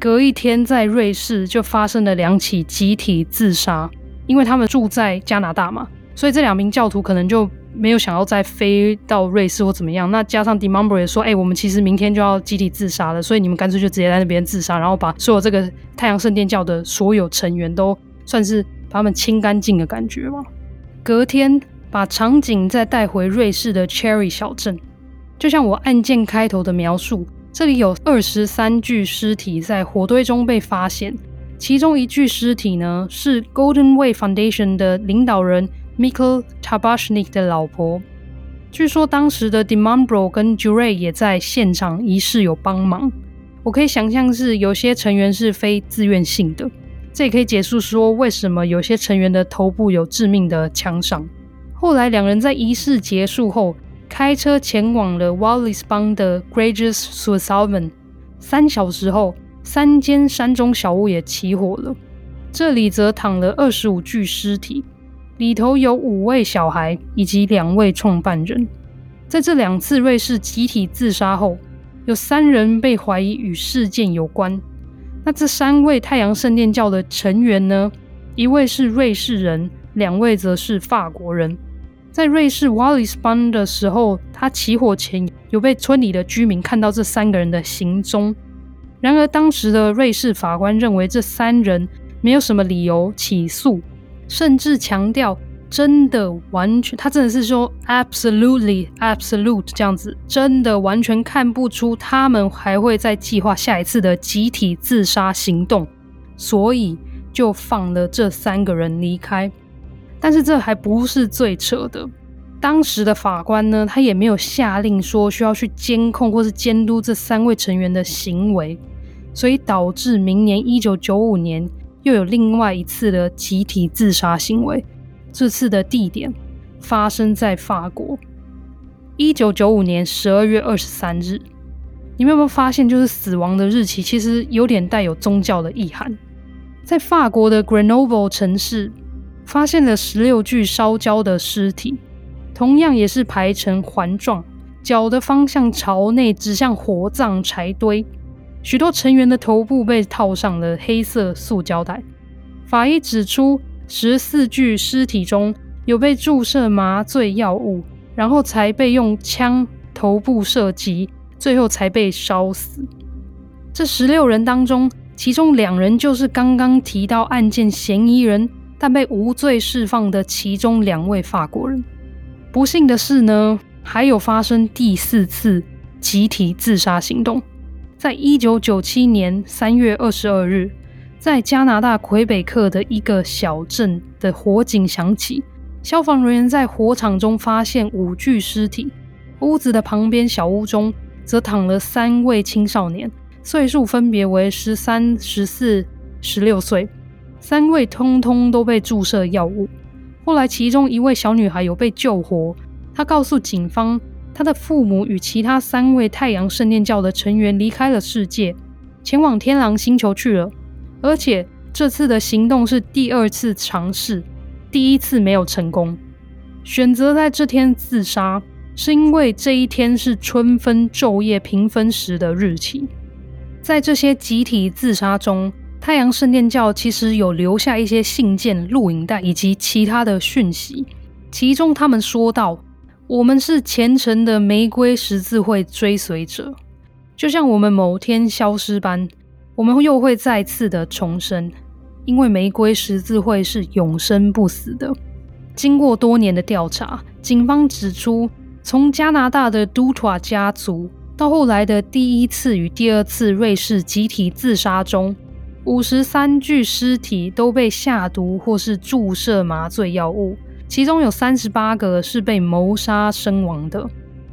[0.00, 3.90] 隔一天在瑞士就发生了两起集体自杀，
[4.26, 10.10] 因为他们住在加拿大嘛，所以这两名教徒可能就没有想要再飞到瑞士或怎么样。
[10.10, 20.38] 那加上 d e m a m b r 也说，哎、我们其实明天就要集体自杀了，所以你们干脆就直接在那边自杀，然后把所有这个太阳圣殿教的所有成员都算是把他们清干净的感觉吧。
[21.02, 24.78] 隔天把场景再带回瑞士的 Cherry 小镇。
[25.42, 31.12] 就像我案件开头的描述，这里有二十三具尸体在火堆中被发现，
[31.58, 38.00] 其中一具尸体呢是 Golden Way Foundation 的领导人 Mikhail Tabashnik 的老婆。
[38.70, 43.10] 据说当时的 Dimambro 跟 Jurey 也在现场仪式有帮忙。
[43.64, 46.70] 我可以想象是有些成员是非自愿性的，
[47.12, 51.28] 这也可以解释说为什么有些成员的头部有致命的枪伤。
[51.74, 53.74] 后来两人在仪式结束后，
[54.12, 57.90] 开车前往了 Wallis 邦的 Grégeus-sur-Salvan，
[58.38, 61.96] 三小时后，三间山中小屋也起火了。
[62.52, 64.84] 这里则躺了二十五具尸体，
[65.38, 68.68] 里头有五位小孩以及两位创办人。
[69.28, 71.56] 在这两次瑞士集体自杀后，
[72.04, 74.60] 有三人被怀疑与事件有关。
[75.24, 77.90] 那这三位太阳圣殿教的成员呢？
[78.34, 81.56] 一位是瑞士人，两位则是法国人。
[82.12, 88.34] 在瑞士 Wallis 邦的时候，他起火前有被村里的居民看到这三个人的行踪。
[89.00, 91.88] 然而，当时的瑞士法官认为这三人
[92.20, 93.80] 没有什么理由起诉，
[94.28, 95.36] 甚至强调
[95.70, 105.88] 真的完全，他真的是说 absolutely absolute 这样子，真的完全看不出他们还会再计划下一次的集体自杀行动，
[106.36, 106.98] 所以
[107.32, 109.50] 就放了这三个人离开。
[110.22, 112.08] 但是这还不是最扯的，
[112.60, 118.78] 当时的法官呢，他也没有下令说需要去监控或是监督这三位成员的行为，
[119.34, 121.68] 所以导致明年一九九五年
[122.04, 124.84] 又有另外一次的集体自杀行为。
[125.32, 126.32] 这次的地点
[126.78, 128.16] 发生在法国，
[129.16, 131.40] 一九九五年十二月二十三日。
[132.16, 136.16] 你们有没有发现，就是死亡的日期其实有点带有宗教的意涵？
[136.84, 138.92] 在法国的 Grenoble 城市，
[139.44, 141.98] 发现了十六具烧焦的尸体，
[142.54, 144.44] 同样也是排成环状，
[144.82, 148.04] 脚的方向朝内，指向火葬柴堆。
[148.62, 152.02] 许多成员的头部被套上了黑色塑胶袋。
[152.66, 153.60] 法医指出。
[153.88, 162.82] 十四具尸体中有被注射麻醉药物，然后才被用枪头部射击，最后才被烧死。
[163.70, 168.48] 这十六人当中，其中两人就是刚刚提到案件嫌疑人，
[168.82, 171.84] 但被无罪释放的其中两位法国人。
[172.50, 175.62] 不幸的是呢，还有发生第四次
[176.00, 177.40] 集体自杀行动，
[177.96, 180.68] 在一九九七年三月二十二日。
[181.20, 185.40] 在加拿大魁北克的一个小镇的火警响起，
[185.80, 188.90] 消防人员在火场中发现五具尸体。
[189.38, 190.92] 屋子的旁边小屋中
[191.24, 193.08] 则躺了三位青少年，
[193.44, 195.86] 岁数分别为十三、十四、
[196.20, 196.88] 十六岁，
[197.42, 199.68] 三位通通都被注射药物。
[200.24, 202.54] 后来，其中一位小女孩有被救活，
[202.94, 204.00] 她告诉警方，
[204.32, 208.54] 她的父母与其他三位太阳圣殿教的成员离开了世界，
[209.02, 210.48] 前往天狼星球去了。
[211.00, 214.22] 而且这次的行动是第二次尝试，
[214.70, 215.98] 第一次没有成功。
[216.62, 218.40] 选择在这天自杀，
[218.76, 222.86] 是因为这一天是春分昼夜平分时的日期。
[223.60, 225.52] 在这些集体自杀中，
[225.82, 230.86] 太阳圣殿教其实有留下一些信件、录影带以及其他的讯息。
[231.32, 232.56] 其中他们说道
[233.08, 236.54] ：“我们是虔诚的玫瑰十字会追随者，
[237.16, 239.08] 就像我们某天消失般。”
[239.56, 241.50] 我们又会再次的重生，
[242.04, 244.90] 因为玫瑰十字会是永生不死的。
[245.56, 248.30] 经过多年的调查，警方指出，
[248.62, 255.14] 从加拿大的都托家族到后来的第一次与第二次瑞士集体自杀中，
[255.64, 263.88] 五十三具尸体都被下毒或是注射麻醉药物，其中有三十八个是被谋杀身亡的。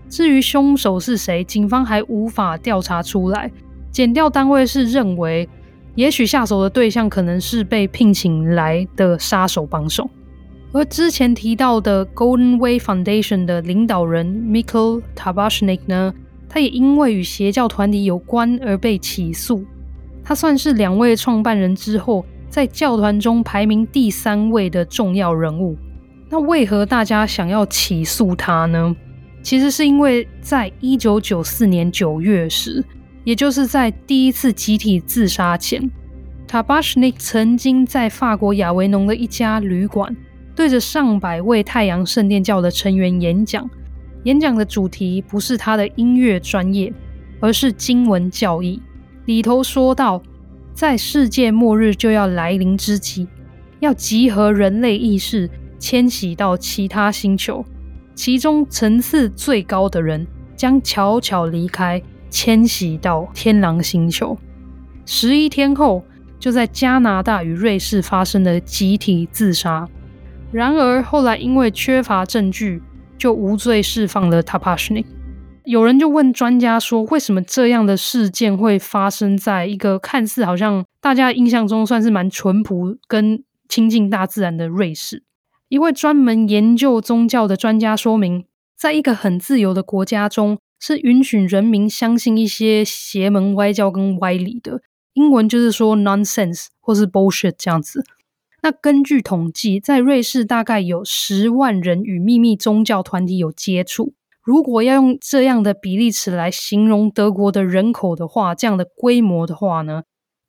[0.10, 3.52] 至于凶手是谁，警方还无法调查出来。
[3.92, 5.48] 检调单位是认为，
[5.94, 10.10] 也许下手的对象可能是被聘请来的杀手帮手。
[10.72, 16.12] 而之前提到的 Golden Way Foundation 的领导人 Mikhail Tabashnik 呢，
[16.48, 19.64] 他也因为与邪教团体有关而被起诉。
[20.30, 25.76] 他算是两位创办人之后，在教团中排名第三位的重要人物。
[26.30, 28.96] 那为何大家想要起诉他呢？
[29.42, 32.86] 其实是因为在一九九四年九月时。
[33.24, 35.90] 也就是在第一次集体自杀前
[36.48, 40.16] ，Tabashnik 曾经在法国亚维农的一家旅馆，
[40.56, 43.68] 对着上百位太阳圣殿教的成员演讲。
[44.26, 46.94] 演讲的主题不是他的音乐专业，
[47.40, 48.80] 而是经文教义。
[49.30, 50.24] 里头说到，
[50.74, 53.28] 在世界末日就要来临之际，
[53.80, 57.64] 要集合人类意识，迁徙到其他星球，
[58.16, 62.02] 其中层次最高的人将悄悄离开。
[62.32, 64.36] 迁徙到天狼星球，
[65.06, 66.04] 十一天后，
[66.40, 69.88] 就在加拿大与瑞士发生了集体自杀。
[70.52, 72.82] 然而后来因为缺乏证据，
[73.16, 75.06] 就无罪释放了 Tapashnik。
[75.70, 85.22] 有人就问专家说，为什么这样的事件会发生在一个看似好像大家印象中算是蛮淳朴跟亲近大自然的瑞士？
[85.68, 90.58] 一位专门研究宗教的专家说明，在一个很自由的国家中。
[90.82, 98.02] 是允许人民相信一些邪门歪教跟歪理的，英文就是说 nonsense 或是 bullshit 这样子。
[98.64, 104.14] 那根据统计，在瑞士大概有十万人与秘密宗教团体有接触。
[104.50, 110.02] 如果要用这样的比例尺来形容德国的人口的话，这样的规模的话呢，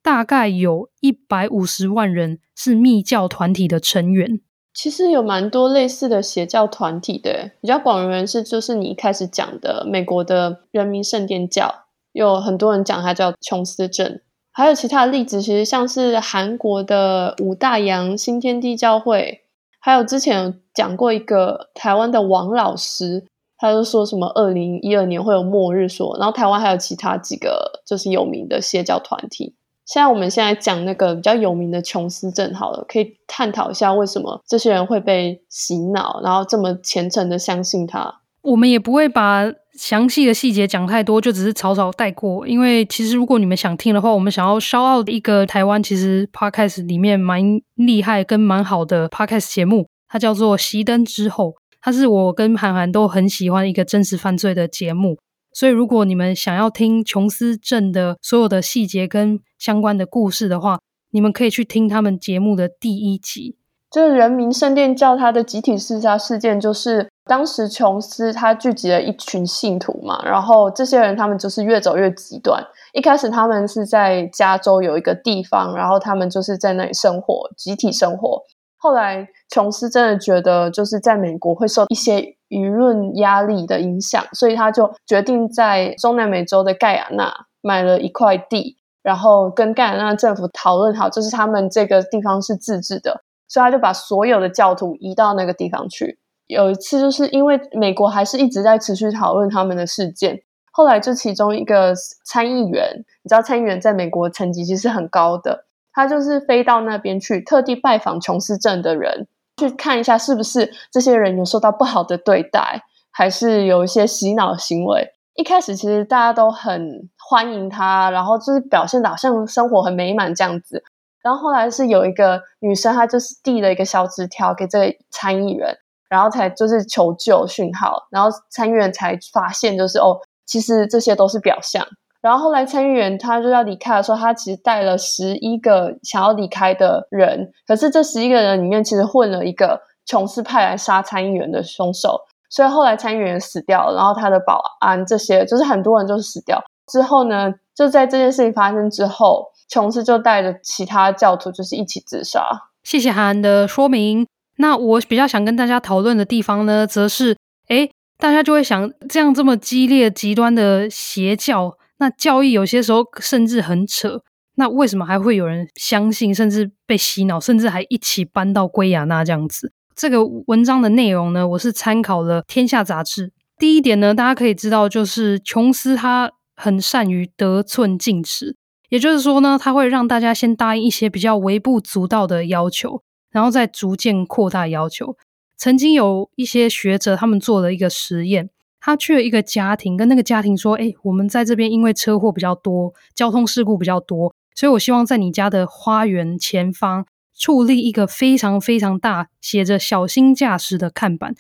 [0.03, 4.41] 大概有一百五十万人是密教团体的成员。
[4.73, 19.43] 其实有蛮多类似的邪教团体的，比较广为人士就是你一开始讲的美国的人民圣殿教，有很多人讲它叫琼斯镇，还有其他的例子，其实像是韩国的五大洋新天地教会，
[19.79, 23.27] 还有之前有讲过一个台湾的王老师，
[23.61, 29.55] 他就说什么二零一二年会有末日说，然后台湾还有其他几个就是有名的邪教团体。
[29.85, 38.21] 现在我们现在讲那个比较有名的琼斯镇好了，可以探讨一下为什么这些人会被洗脑，然后这么虔诚的相信他。
[38.43, 42.47] 我们也不会把详细的细节讲太多，就只是草草带过。
[42.47, 47.43] 因为其实如果你们想听的话，我们想要 shout out 一个台湾其实 podcast 里面蛮
[47.75, 51.49] 厉害跟蛮好的 podcast 节目，它叫做《熄灯之后》，
[51.81, 55.19] 它是我跟韩寒都很喜欢一个真实犯罪的节目。
[55.53, 60.79] 所以如果你们想要听琼斯镇的所有的细节跟相关的故事的话，
[61.11, 63.57] 你们可以去听他们节目的第一集。
[63.91, 72.65] 这个人民圣殿教他的集体自杀事件，就是当时琼斯他聚集了一群信徒嘛，然后这些人他们就是越走越极端。
[72.93, 78.43] 一开始他们是在加州有一个地方，然后他们就是在那里生活，集体生活。
[78.81, 93.23] 后来琼斯真的觉得就是在美国会受一些舆论压力的影响，所以他就决定在中南美洲的盖亚纳买了一块地，然后跟盖亚纳政府讨论好，就是他们这个地方是自治的。
[93.47, 96.21] 所以他就把所有的教徒移到那个地方去。
[96.47, 100.41] 有一次，就是因为美国还是一直在持续讨论他们的事件。
[100.71, 101.93] 后来，就其中一个
[102.25, 105.65] 参议员，你知道参议员在美国层级其实很高的，
[106.01, 109.27] 他就是飞到那边去，特地拜访琼斯镇的人，
[109.59, 115.13] 去看一下是不是这些人有受到不好的对待，还是有一些洗脑行为。
[115.35, 120.83] 一开始其实大家都很欢迎他，然后就是表现得好像生活很美满这样子。
[121.23, 125.77] 然后后来是有一个女生，她就是递了一个小纸条给这个参议员，
[126.09, 131.87] 然后才就是求救讯号，然后参议员才发现就是哦，其实这些都是表象。
[132.23, 146.63] 然后后来参议员他就要离开的时候，他其实带了十一个想要离开的人，可是这十一个人里面其实混了一个琼斯派来杀参议员的凶手，所以后来参议员死掉了，然后他的保安这些就是很多人都死掉。
[146.91, 149.47] 之后呢，就在这件事情发生之后。
[149.73, 152.43] 琼斯就带着其他教徒，就是一起自杀。
[152.83, 154.27] 谢谢韩的说明。
[154.57, 157.37] 那我比较想跟大家讨论的地方呢，则是，
[157.69, 164.21] 诶，大家就会想，这样这么激烈、极端的邪教，那教义有些时候甚至很扯，
[164.57, 169.73] 那为什么还会有人相信，甚至被洗脑，甚至还一起搬到圭亚那这样子？
[169.95, 173.33] 这个文章的内容呢，我是参考了《天下》杂志。
[173.59, 178.57] 第一点呢，大家可以知道，就是琼斯他很善于得寸进尺。
[178.89, 185.17] 也就是说呢，他会让大家先答应一些比较微不足道的要求，然后再逐渐扩大要求。
[185.59, 188.49] 曾经有一些学者他们做了一个实验，
[188.81, 197.07] 他去了一个家庭，跟那个家庭说：“诶，我们在这边因为车祸比较多，交通事故比较多，所以我希望在你家的花园前方
[197.39, 201.35] 矗立一个非常非常大，写着‘小心驾驶’的看板。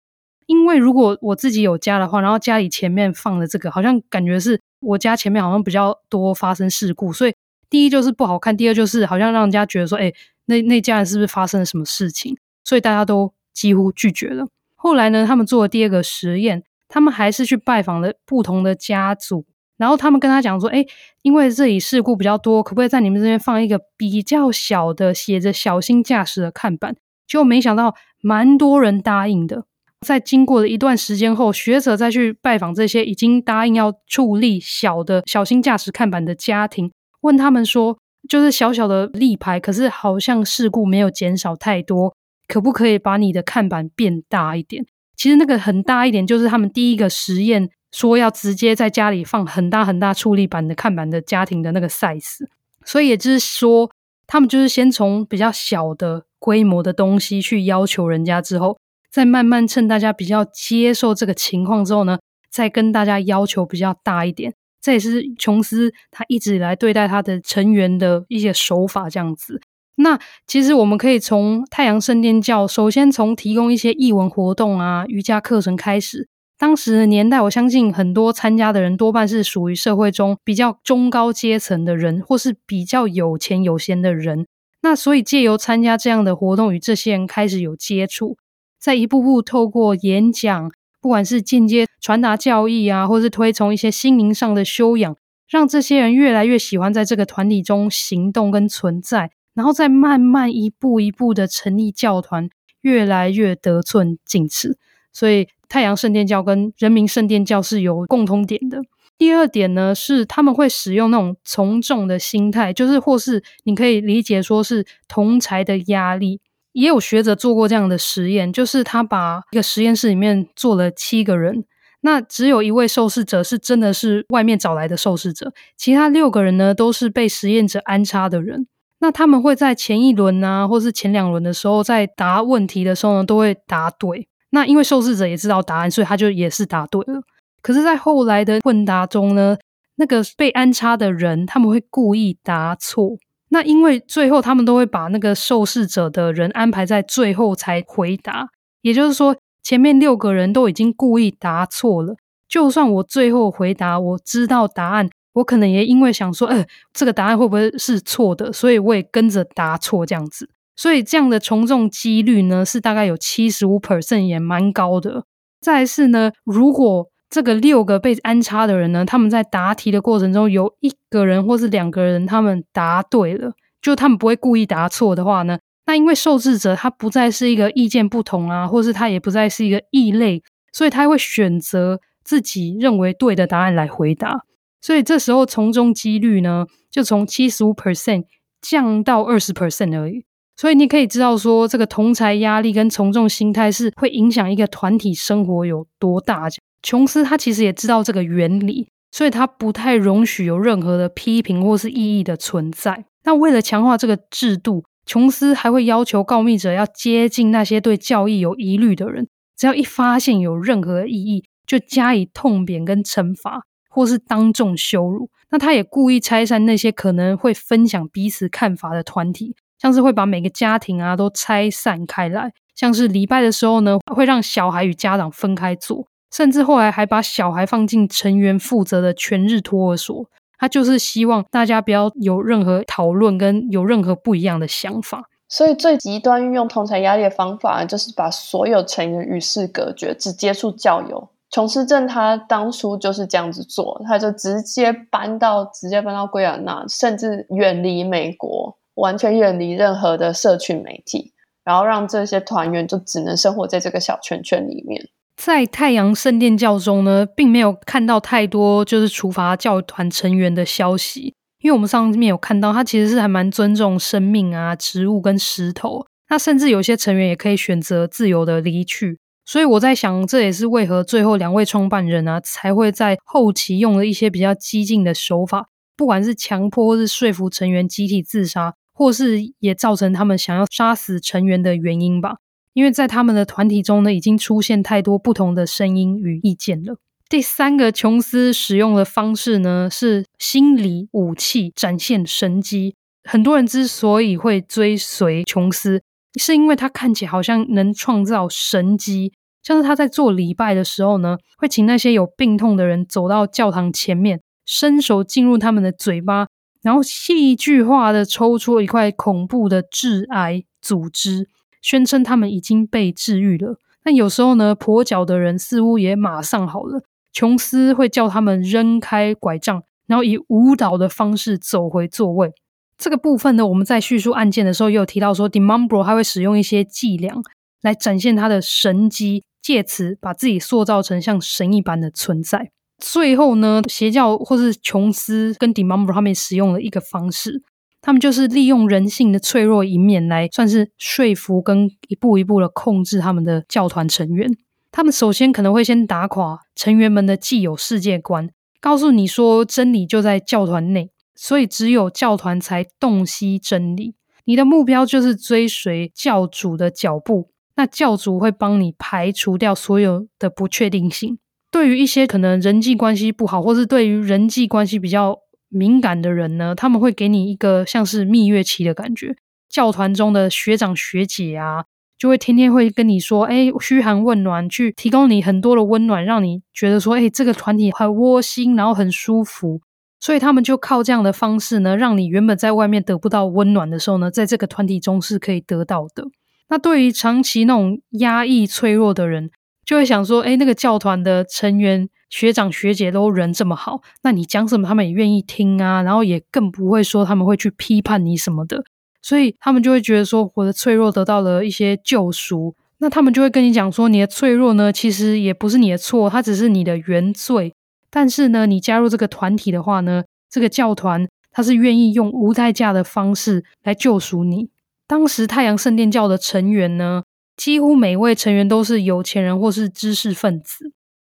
[0.46, 7.32] 因为如果我自己有家的话，然后家里前面放的这个，好像感觉是我家前面好像比较多发生事故，所以。”
[7.70, 10.12] 第一就是不好看，第二就是好像让人家觉得说，诶，
[10.46, 12.36] 那那家人是不是发生了什么事情？
[12.64, 14.44] 所以大家都几乎拒绝了。
[14.74, 19.46] 后来呢，他们做了第二个实验，他们还是去拜访了不同的家族，
[19.78, 20.86] 然后他们跟他讲说，诶，
[21.22, 26.96] 因为这里事故比较多，可不可以在你们这边放一个比较小的写着“小心驾驶”的看板？
[27.26, 29.64] 就没想到蛮多人答应的。
[30.04, 36.90] 在经过了一段时间后，学者再去拜访这些已经答应要矗立小的“小心驾驶”看板的家庭。
[37.20, 37.96] 问他们说，
[38.28, 42.16] 就是小小的立牌，可是好像事故没有减少太多，
[42.48, 44.84] 可不可以把你的看板变大一点？
[45.20, 52.46] 其实那个很大一点，就是他们第一个实验说要直接在家里放很大很大处理板的看板的家庭的那个 size。
[52.86, 53.90] 所以也就是说，
[54.26, 58.78] 他们就是先从比较小的规模的东西去要求人家，之后
[59.10, 62.18] 再慢慢趁大家比较接受这个情况之后呢，
[62.50, 64.54] 再跟大家要求比较大一点。
[64.80, 69.60] 这也是琼斯他一直以来对待他的成员的一些手法，这样子。
[70.02, 76.28] 那其实我们可以从太阳圣殿教，首先从提供一些译文活动啊、瑜伽课程开始。
[76.58, 84.46] 当时的年代，我相信很多参加的人多半是属于社会中比较中高阶层的人，或是比较有钱有闲的人。
[84.82, 88.36] 那所以借由参加这样的活动，与这些人开始有接触，
[88.78, 90.70] 再一步步透过演讲。
[91.02, 95.16] 不管是间接传达教义啊，或是推崇一些心灵上的修养，
[95.48, 99.30] 让这些人越来越喜欢在这个团体中行动跟存在，
[99.60, 102.48] 然后再慢慢一步一步的成立教团，
[102.80, 104.78] 越来越得寸进尺。
[105.12, 108.80] 所以太阳圣殿教跟人民圣殿教是有共通点的。
[109.18, 116.40] 第二点呢，是他们会使用那种从众的心态，就是或是你可以理解说是同侪的压力。
[116.72, 121.66] 也有学者做过这样的实验，就是他把一个实验室里面坐了七个人，
[122.00, 128.66] 那只有一位受试者是真的是外面找来的受试者，其他六个人呢都是被实验者安插的人。
[129.00, 134.28] 那他们会在前一轮啊，或是前两轮的时候，在答问题的时候呢，都会答对。
[134.50, 137.22] 那因为受试者也知道答案，所以他就也是答对了。
[137.62, 139.56] 可是，在后来的问答中呢，
[139.96, 143.16] 那个被安插的人他们会故意答错。
[143.50, 148.48] 那因为最后他们都会把那个受试者的人安排在最后才回答，
[148.82, 152.14] 也就是说，前面六个人都已经故意答错了。
[152.48, 160.48] 就算我最后回答，我知道答案，我可能也因为想说，呃，这个答案会不会是错的，所以我也跟着答错这样子。
[160.76, 165.24] 所以这样的从众几率呢，是大概有七十五 percent，也蛮高的。
[165.60, 173.52] 再来是呢，如果这个六个被安插的人呢，他们在答题的过程中，有一个人或是两个人他们答对了，
[173.82, 184.44] 就他们不会故意答错的话呢，那因为受试者他不再是一个意见不同啊，或是他也不再是一个异类，所以他会选择自己认为对的答案来回答，
[184.80, 188.24] 所以这时候从众几率呢，就从七十五 percent
[188.60, 190.24] 降到二十 percent 而已。
[190.56, 196.48] 所以你可以知道说，这个同侪压力跟从众心态是会影响一个团体生活有多大。
[196.82, 203.04] 琼斯他其实也知道这个原理，所以他不太容许有任何的批评或是异议的存在。
[203.24, 209.26] 那为了强化这个制度，琼斯还会要求告密者要接近那些对教义有疑虑的人，
[209.56, 215.28] 只要一发现有任何异议，就加以痛扁跟惩罚，或是当众羞辱。
[215.50, 226.06] 那他也故意拆散那些可能会分享彼此看法的团体，像是会把每个家庭啊都拆散开来，像是礼拜的时候呢，会让小孩与家长分开坐。
[226.32, 230.24] 甚至后来还把小孩放进成员负责的全日托儿所，
[230.56, 235.24] 他就是希望大家不要有任何讨论跟有任何不一样的想法。
[235.48, 241.30] 所以最极端运用同侪压力的方法，就是把所有成员与世隔绝，只接触教友。
[241.50, 251.32] 琼斯镇他当初就是这样子做，他就直接搬到直接搬到圭亚那，甚至远离美国，完全远离任何的社群媒体，
[251.64, 255.08] 然后让这些团员就只能生活在这个小圈圈里面。
[255.36, 269.18] 在太阳圣殿教中呢，并没有看到太多就是处罚教团成员的消息，因为我们上面有看到，他其实是还蛮尊重生命啊、植物跟石头，那甚至有些成员也可以选择自由的离去。
[269.44, 275.66] 所以我在想，这也是为何最后两位创办人啊，才会在后期用了一些比较激进的手法，
[275.96, 282.36] 不管是强迫或是说服成员集体自杀，或是也造成他们想要杀死成员的原因吧。
[282.72, 286.98] 因为在他们的团体中呢，已经出现太多不同的声音与意见了。
[287.28, 292.94] 第三个琼斯使用的方式呢，是心理武器，展现神机。
[293.24, 296.02] 很多人之所以会追随琼斯，
[296.38, 299.32] 是因为他看起来好像能创造神迹。
[299.62, 306.46] 像是他在做礼拜的时候呢，会请那些有病痛的人走到教堂前面，伸手进入他们的嘴巴，
[306.82, 311.48] 然后戏剧化的抽出一块恐怖的致癌组织。
[311.82, 317.02] 宣称他们已经被治愈了，但有时候呢，跛脚的人似乎也马上好了。
[317.32, 322.52] 琼斯会叫他们扔开拐杖，然后以舞蹈的方式走回座位。
[323.00, 327.34] 这个部分呢，我们在叙述案件的时候也有提到说，Di-Mambro 他会使用一些伎俩
[327.80, 332.70] 来展现他的神机，借此把自己塑造成像神一般的存在。
[332.98, 337.62] 最后呢，邪教或是琼斯跟 Di-Mambro 他们使用了一个方式。
[338.02, 344.50] 他们就是利用人性的脆弱一面来算是说服跟一步一步的控制他们的教团成员。
[344.92, 351.10] 他们首先可能会先打垮成员们的既有世界观，告诉你说真理就在教团内，
[351.42, 354.14] 所以只有教团才洞悉真理。
[354.44, 361.38] 你的目标就是追随教主的脚步，那教主会帮你排除掉所有的不确定性。
[361.70, 365.38] 对于一些可能人际关系不好，或是对于人际关系比较
[365.70, 369.34] 敏感的人呢，他们会给你一个像是蜜月期的感觉。
[369.70, 371.84] 教团中的学长学姐啊，
[372.18, 379.80] 就会天天会跟你说，哎，嘘寒问暖，去提供你很多的温暖，让你觉得说，哎，这个团体很窝心，然后很舒服。
[380.20, 386.26] 所以他们就靠这样的方式呢，让你原本在外面得不到温暖的时候呢，在这个团体中是可以得到的。
[386.68, 389.50] 那对于长期那种压抑脆弱的人，
[389.84, 392.08] 就会想说，哎，那个教团的成员。
[392.30, 398.84] 学长学姐都人这么好，那你讲什么他们也愿意听啊，然后也更不会说他们会去批判你什么的，
[399.20, 407.74] 所以他们就会觉得说我的脆弱得到了一些救赎，那他们就会跟你讲说你的脆弱呢，其实也不是你的错，它只是你的原罪，
[408.10, 414.70] 但是呢，你加入这个团体的话呢，这个教团它是愿意用无代价的方式来救赎你。
[415.06, 417.22] 当时太阳圣殿教的成员呢，
[417.56, 420.92] 几乎每位成员都是有钱人或是知识分子。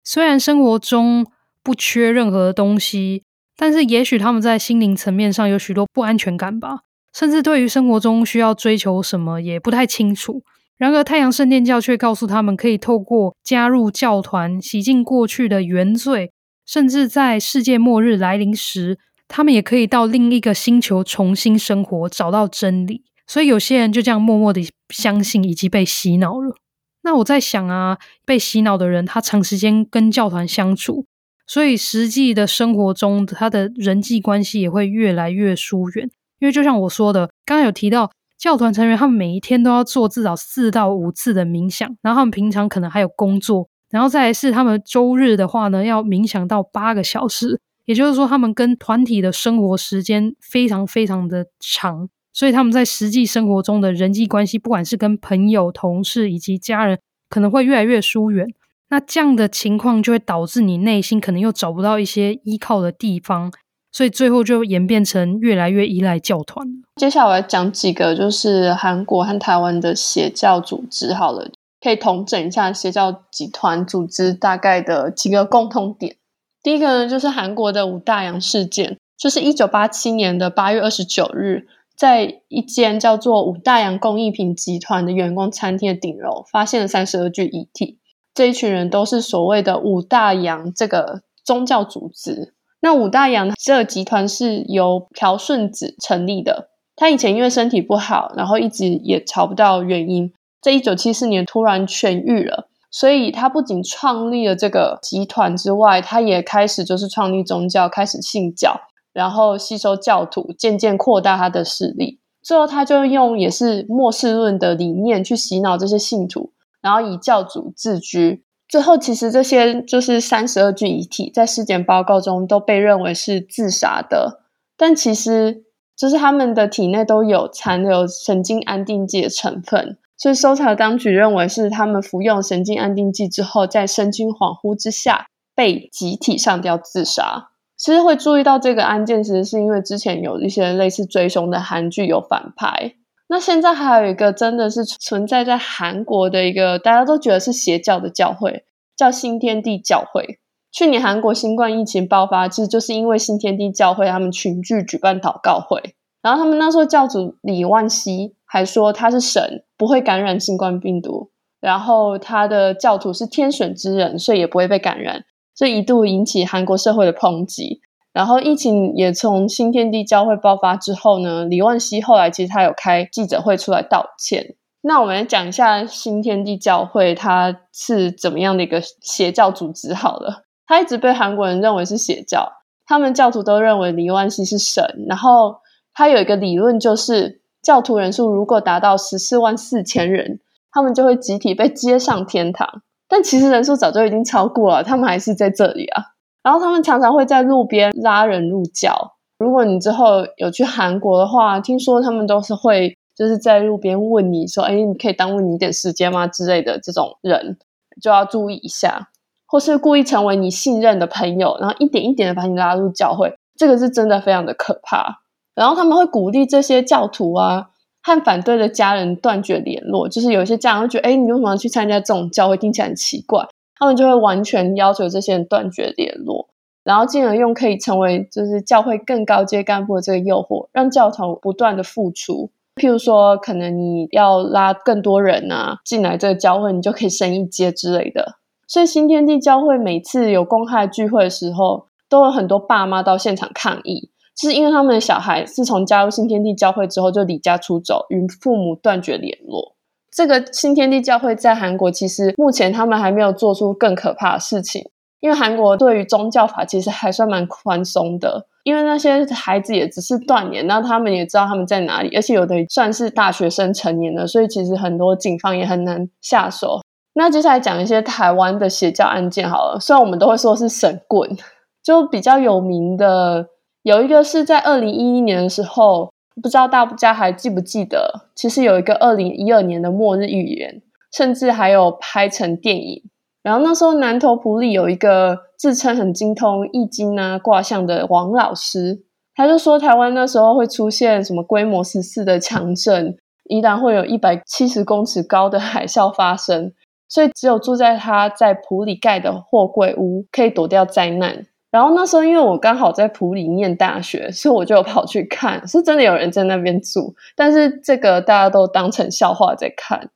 [0.03, 1.27] 虽然生活中
[1.63, 3.23] 不缺任何东西，
[3.55, 6.79] 但是也许他们在心灵层面上有许多不安全感吧，
[7.13, 10.41] 甚至对于生活中需要追求什么也不太清楚。
[10.77, 16.31] 然而，太阳圣殿教却告诉他们，可以透过加入教团，洗净过去的原罪，
[16.71, 18.97] 甚至在世界末日来临时，
[19.27, 23.03] 他们也可以到另一个星球重新生活，找到真理。
[23.27, 26.55] 所以，有些人就这样默默的相信，以及被洗脑了。
[27.01, 31.05] 那我在想啊，被洗脑的人，他长时间跟教团相处，
[31.45, 36.09] 所以实际的生活中，他的人际关系也会越来越疏远。
[36.39, 38.09] 因为就像我说的，刚刚有提到。
[38.37, 56.97] 教团成员他们每一天都要做至少四到五次的冥想，然后他们平常可能还有工作，然后再来是他们周日的话呢，要冥想到八个小时，也就是说他们跟团体的生活时间非常非常的长，所以他们在实际生活中的人际关系，不管是跟朋友、同事以及家人，
[57.29, 58.47] 可能会越来越疏远。
[58.89, 63.51] 那这样的情况就会导致你内心可能又找不到一些依靠的地方。
[63.93, 66.65] 所以最后就演变成越来越依赖教团。
[66.95, 71.51] 接下来我要讲几个就是韩国和台湾的邪教组织，好了，
[71.81, 76.17] 可以统整一下邪教集团组织大概的几个共通点。
[76.63, 81.65] 第一个呢，就是韩国的五大洋事件，就是一九八七年的八月二十九日，
[81.97, 87.97] 在一间叫做五大洋工艺品集团的员工餐厅的顶楼，发现了三十二具遗体。
[88.33, 92.53] 这一群人都是所谓的五大洋这个宗教组织。
[92.79, 96.69] 那五大洋这个集团是由朴顺子成立的。
[96.95, 100.31] 他以前因为身体不好，然后一直也查不到原因，
[100.61, 102.67] 在一九七四年突然痊愈了。
[102.93, 108.81] 所以他不仅创立了这个集团之外，他也开始就是创立宗教，开始信教，
[109.13, 112.19] 然后吸收教徒，渐渐扩大他的势力。
[112.43, 116.51] 最后，他就用也是末世论的理念去洗脑这些信徒，
[116.81, 118.43] 然后以教主自居。
[118.67, 124.41] 最后，其实这些就是三十二具遗体，在尸检报告中都被认为是自杀的，
[124.75, 125.63] 但其实
[125.95, 137.49] 就是他们的体内都有残留神经安定剂的成分，所以搜查当局认为是他们服用神经安定剂之后，在神经恍惚之下被集体上吊自杀。
[137.75, 142.93] 其实会注意到这个案件，其实是因为之前有一些类似追凶的韩剧有反派。
[143.29, 148.65] 那现在还有一个真的是存在在韩国的一个大家都觉得是邪教的教会，
[148.95, 150.37] 叫新天地教会。
[150.71, 161.31] 去年韩国新冠疫情爆发，其实就是因为新天地教会他们群聚举办祷告会，然后他们那时候教主李万熙还说他是神，不会感染新冠病毒，
[161.61, 165.23] 然后他的教徒是天选之人，所以也不会被感染，
[165.55, 167.79] 所以一度引起韩国社会的抨击。
[168.11, 174.55] 然后疫情也从新天地教会爆发之后呢，李万熙后来其实他有开记者会出来道歉。
[174.81, 180.43] 那我们来讲一下新天地教会它是怎么样的一个邪教组织好了。
[180.65, 182.51] 他一直被韩国人认为是邪教，
[182.85, 185.05] 他们教徒都认为李万熙是神。
[185.07, 185.55] 然后
[185.93, 190.39] 他有一个理论，就是教徒人数如果达到十四万四千人，
[190.71, 192.81] 他们就会集体被接上天堂。
[193.07, 196.03] 但其实人数早就已经超过了，他们还是在这里啊。
[196.43, 199.15] 然后他们常常会在路边拉人入教。
[199.37, 207.57] 如果你之后有去韩国的话，听说他们都是会就是在路边问你说：“哎，你可以耽误你一点时间吗？”之类的这种人
[208.01, 209.09] 就要注意一下，
[209.45, 215.20] 或是故意成为你信任的朋友，然后一点一点的把你拉入教会，这个是真的非常的可怕。
[215.55, 217.69] 然后他们会鼓励这些教徒啊
[218.03, 222.57] 和反对的家人断绝联络，就是有一些家长会觉得：“哎，你为什么要去参加这种教会？
[222.57, 223.47] 听起来很奇怪。”
[223.77, 226.49] 他们就会完全要求这些人断绝联络，
[226.83, 232.51] 然后进而用可以成为就是教会更高阶干部的这个诱惑，让教团不断的付出。
[232.75, 238.35] 譬如说，可能你要拉更多人啊进来这个教会，你就可以升一阶之类的。
[238.67, 249.75] 所以新天地教会每次有公开聚会的时候，都有很多爸妈到现场抗议，是因为他们的小孩自从加入新天地教会之后就离家出走，与父母断绝联络。
[250.11, 254.89] 这个新天地教会在韩国，其实目前他们还没有做出更可怕的事情，
[255.21, 266.81] 因为韩国对于宗教法其实还算蛮宽松的，因为那些孩子也只是断联，然后他们也知道他们在哪里，而且有的算是大学生成年了，所以其实很多警方也很难下手。
[267.13, 271.37] 那接下来讲一些台湾的邪教案件好了，虽然我们都会说是神棍，
[271.81, 273.47] 就比较有名的
[273.83, 276.11] 有一个是在二零一一年的时候。
[276.41, 283.03] 不知道大家还记不记得，其实有一个二零一二年的末日预言，甚至还有拍成电影。
[283.43, 289.03] 然后那时候南投埔里有一个自称很精通易经啊卦象的王老师，
[289.35, 293.17] 他就说台湾那时候会出现什么规模十四的强震，
[293.49, 296.71] 宜兰会有一百七十公尺高的海啸发生，
[297.09, 301.45] 所以只有住在他在埔里盖的货柜屋可以躲掉灾难。
[301.71, 310.09] 然后那时候因为我刚好在埔里念大学，所以我就跑去看，是真的有人在那边住，但是这个大家都当成笑话在看。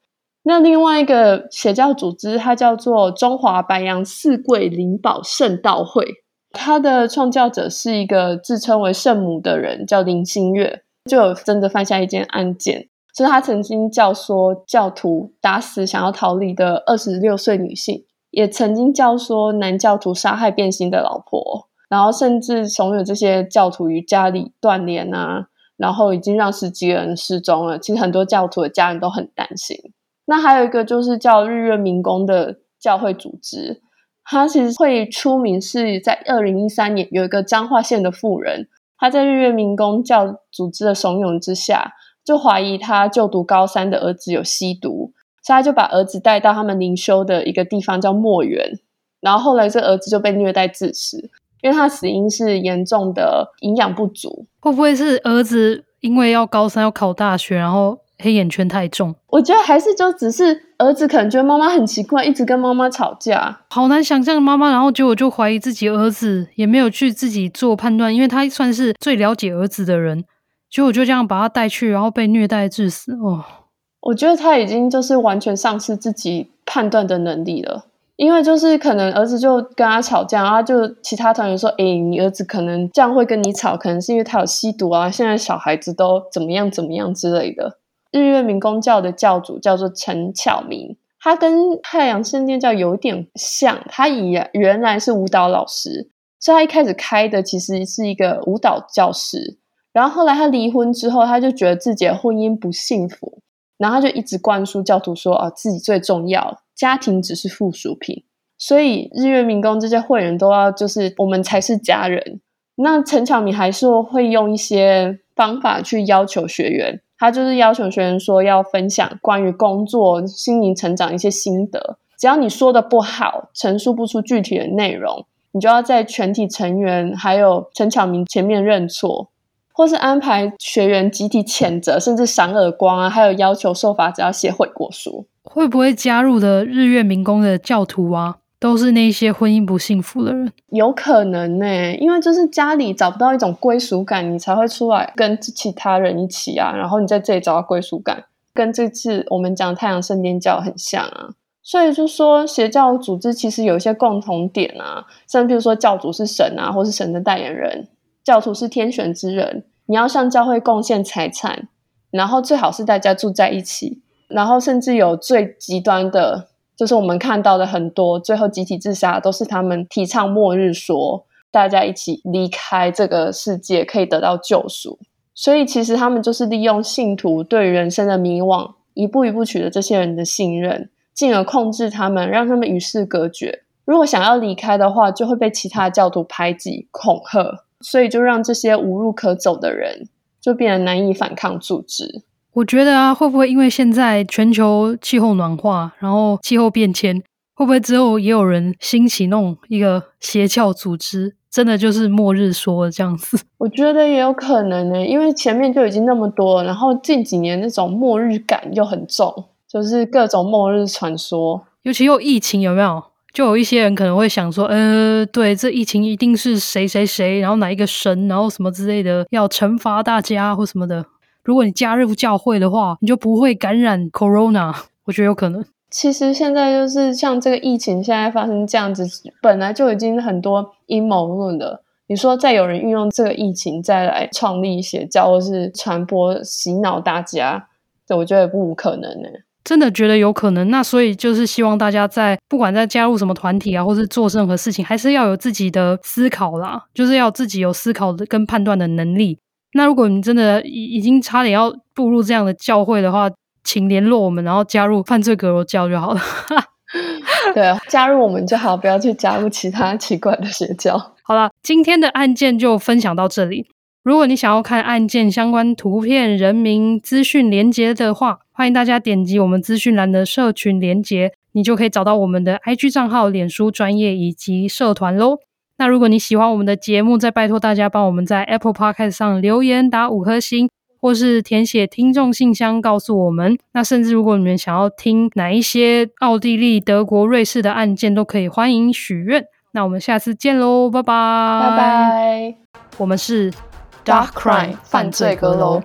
[0.44, 6.06] 那另外一个邪教组织，它叫做中华白杨四桂灵宝圣道会，
[6.52, 18.04] 它的创教者是一个自称为圣母的人，叫林新月，就有真的犯下一件案件，就是他曾经教唆教徒打死想要逃离的二十六岁女性，
[18.36, 27.80] 也曾经教唆男教徒杀害变心的老婆，然后甚至怂恿这些教徒与家里断联啊，然后已经让十几个人失踪了。
[27.80, 29.78] 其实很多教徒的家人都很担心。
[30.26, 33.82] 那还有一个就是叫日月明功的教会组织，
[34.26, 38.68] 他其实会出名是在二零一三年有一个彰化县的妇人，
[38.98, 41.94] 他在日月明功教组织的怂恿之下，
[42.26, 45.14] 就怀疑他就读高三的儿子有吸毒，
[45.46, 48.80] 所以他就把儿子带到他们灵修的一个地方叫墨园，
[49.22, 51.30] 然后后来这儿子就被虐待致死，
[51.62, 58.00] 因为他死因是严重的营养不足，会不会是儿子因为要高三要考大学，然后？
[58.18, 70.24] 黑眼圈太重，我觉得还是就只是儿子可能觉得妈妈很奇怪，一直跟妈妈吵架，好难想象妈妈，然后结果就怀疑自己儿子，也没有去自己做判断，因为他算是最了解儿子的人，
[70.70, 73.12] 结果就这样把他带去，然后被虐待致死。
[73.16, 73.44] 哦，
[74.06, 77.86] 我觉得他已经就是完全丧失自己判断的能力了。
[78.18, 85.12] 因为就是可能儿子就跟他吵架，然后就其他团员说：“诶、你儿子可能这样会跟你吵，可能是因为他有吸毒啊。
[85.12, 87.78] 现在小孩子都怎么样怎么样之类的。”
[88.12, 99.58] 日月明功教的教主叫做陈巧明，他跟太阳圣殿教有点像，他以原来是舞蹈老师，所以他一开始开的其实是一个舞蹈教室。
[99.92, 103.40] 然后后来他离婚之后，他就觉得自己的婚姻不幸福，
[103.78, 108.24] 然后他就一直灌输教徒说：“哦，自己最重要，家庭只是附属品。”
[108.58, 112.40] 所以日月民工这些会员都要就是我们才是家人。
[112.76, 117.02] 那陈巧明还是会用一些方法去要求学员。
[117.18, 121.98] 他就是要求学员说要分享关于工作、心灵成长一些心得。
[122.18, 129.30] 只要你说的不好，陈述不出具体的内容，你就要在全体成员还有陈巧明前面认错，
[129.76, 135.28] 或是安排学员集体谴责，甚至赏耳光啊，还有要求受罚者要写悔过书。
[135.44, 138.38] 会不会加入的日月民工的教徒啊？
[138.58, 146.72] 都是那些婚姻不幸福的人，有可能呢、欸，因为就是家里找不到一种归属感，你才会出来跟其他人一起啊。
[146.74, 148.24] 然后你在这里找到归属感，
[148.54, 151.32] 跟这次我们讲太阳圣殿教很像啊。
[151.62, 157.88] 所以就说邪教组织其实有一些共同点啊，像比如说教主是神啊，或是神的代言人，
[158.26, 161.68] 教徒是天选之人，你要向教会贡献财产，
[162.10, 166.50] 然后最好是大家住在一起，然后甚至有最极端的。
[166.76, 175.00] 就是我们看到的很多最后集体自杀，都是他们提倡末日说，大家一起离开这个世界，可以得到救赎。
[175.34, 183.62] 所以其实他们就是利用信徒对人生的迷惘，一步一步取得这些人的信任，进而控制他们，让他们与世隔绝。
[183.86, 190.08] 如果想要离开的话，就会被其他教徒排挤、恐吓，所以就让这些无路可走的人，
[190.42, 192.24] 就变得难以反抗组织。
[192.54, 197.22] 我觉得啊，会不会因为现在全球气候暖化，然后气候变迁，
[197.54, 203.40] 会不会之后也有人兴起弄一个邪教组织，真的就是末日说这样子？
[203.60, 213.04] 我觉得也有可能呢，因为前面就已经那么多，然后近几年那种末日感又很重，就是各种末日传说，尤其又疫情有没有？
[213.36, 221.06] 就有一些人可能会想说，呃，对，这疫情一定是谁谁谁，然后哪一个神，然后什么之类的，要惩罚大家或什么的。
[221.44, 224.74] 如果你加入教会的话，你就不会感染 Corona。
[225.04, 225.66] 我觉得有可能。
[225.92, 229.06] 其实现在就是像这个疫情现在发生这样子，
[229.42, 231.84] 本来就已经很多阴谋论了。
[232.08, 237.68] 你说再有人运用这个疫情再来创立邪教，或是传播洗脑大家，
[238.08, 239.28] 这我觉得不无可能呢。
[239.66, 240.70] 真的觉得有可能。
[240.70, 249.38] 那所以就是希望大家在不管在加入什么团体啊，或是做任何事情，还是要有自己的思考啦，就是要自己有思考的跟判断的能力。
[249.74, 253.30] 那如果你真的已已经差点要步入这样的教会的话，
[253.66, 256.22] 请联络我们，然后加入犯罪阁楼教就好了。
[257.54, 260.98] 对啊，加入我们就好，不要去加入其他奇怪的邪教。
[261.24, 263.66] 好了，今天的案件就分享到这里。
[264.06, 275.40] 如果你想要看案件相关图片、人名、资讯连接的话，欢迎大家点击我们资讯栏的社群连接，你就可以找到我们的 IG 账号、脸书专业以及社团喽。
[275.80, 280.70] 那如果你喜欢我们的节目，再拜托大家帮我们在 Apple Podcast 上留言打五颗星，
[281.02, 283.58] 或是填写听众信箱告诉我们。
[283.74, 289.44] 那甚至如果你们想要听哪一些奥地利、德国、瑞士的案件，都可以欢迎许愿。
[289.72, 292.56] 那我们下次见喽，拜拜，拜拜。
[292.98, 293.52] 我们是
[294.06, 295.82] Dark Crime 犯罪阁楼。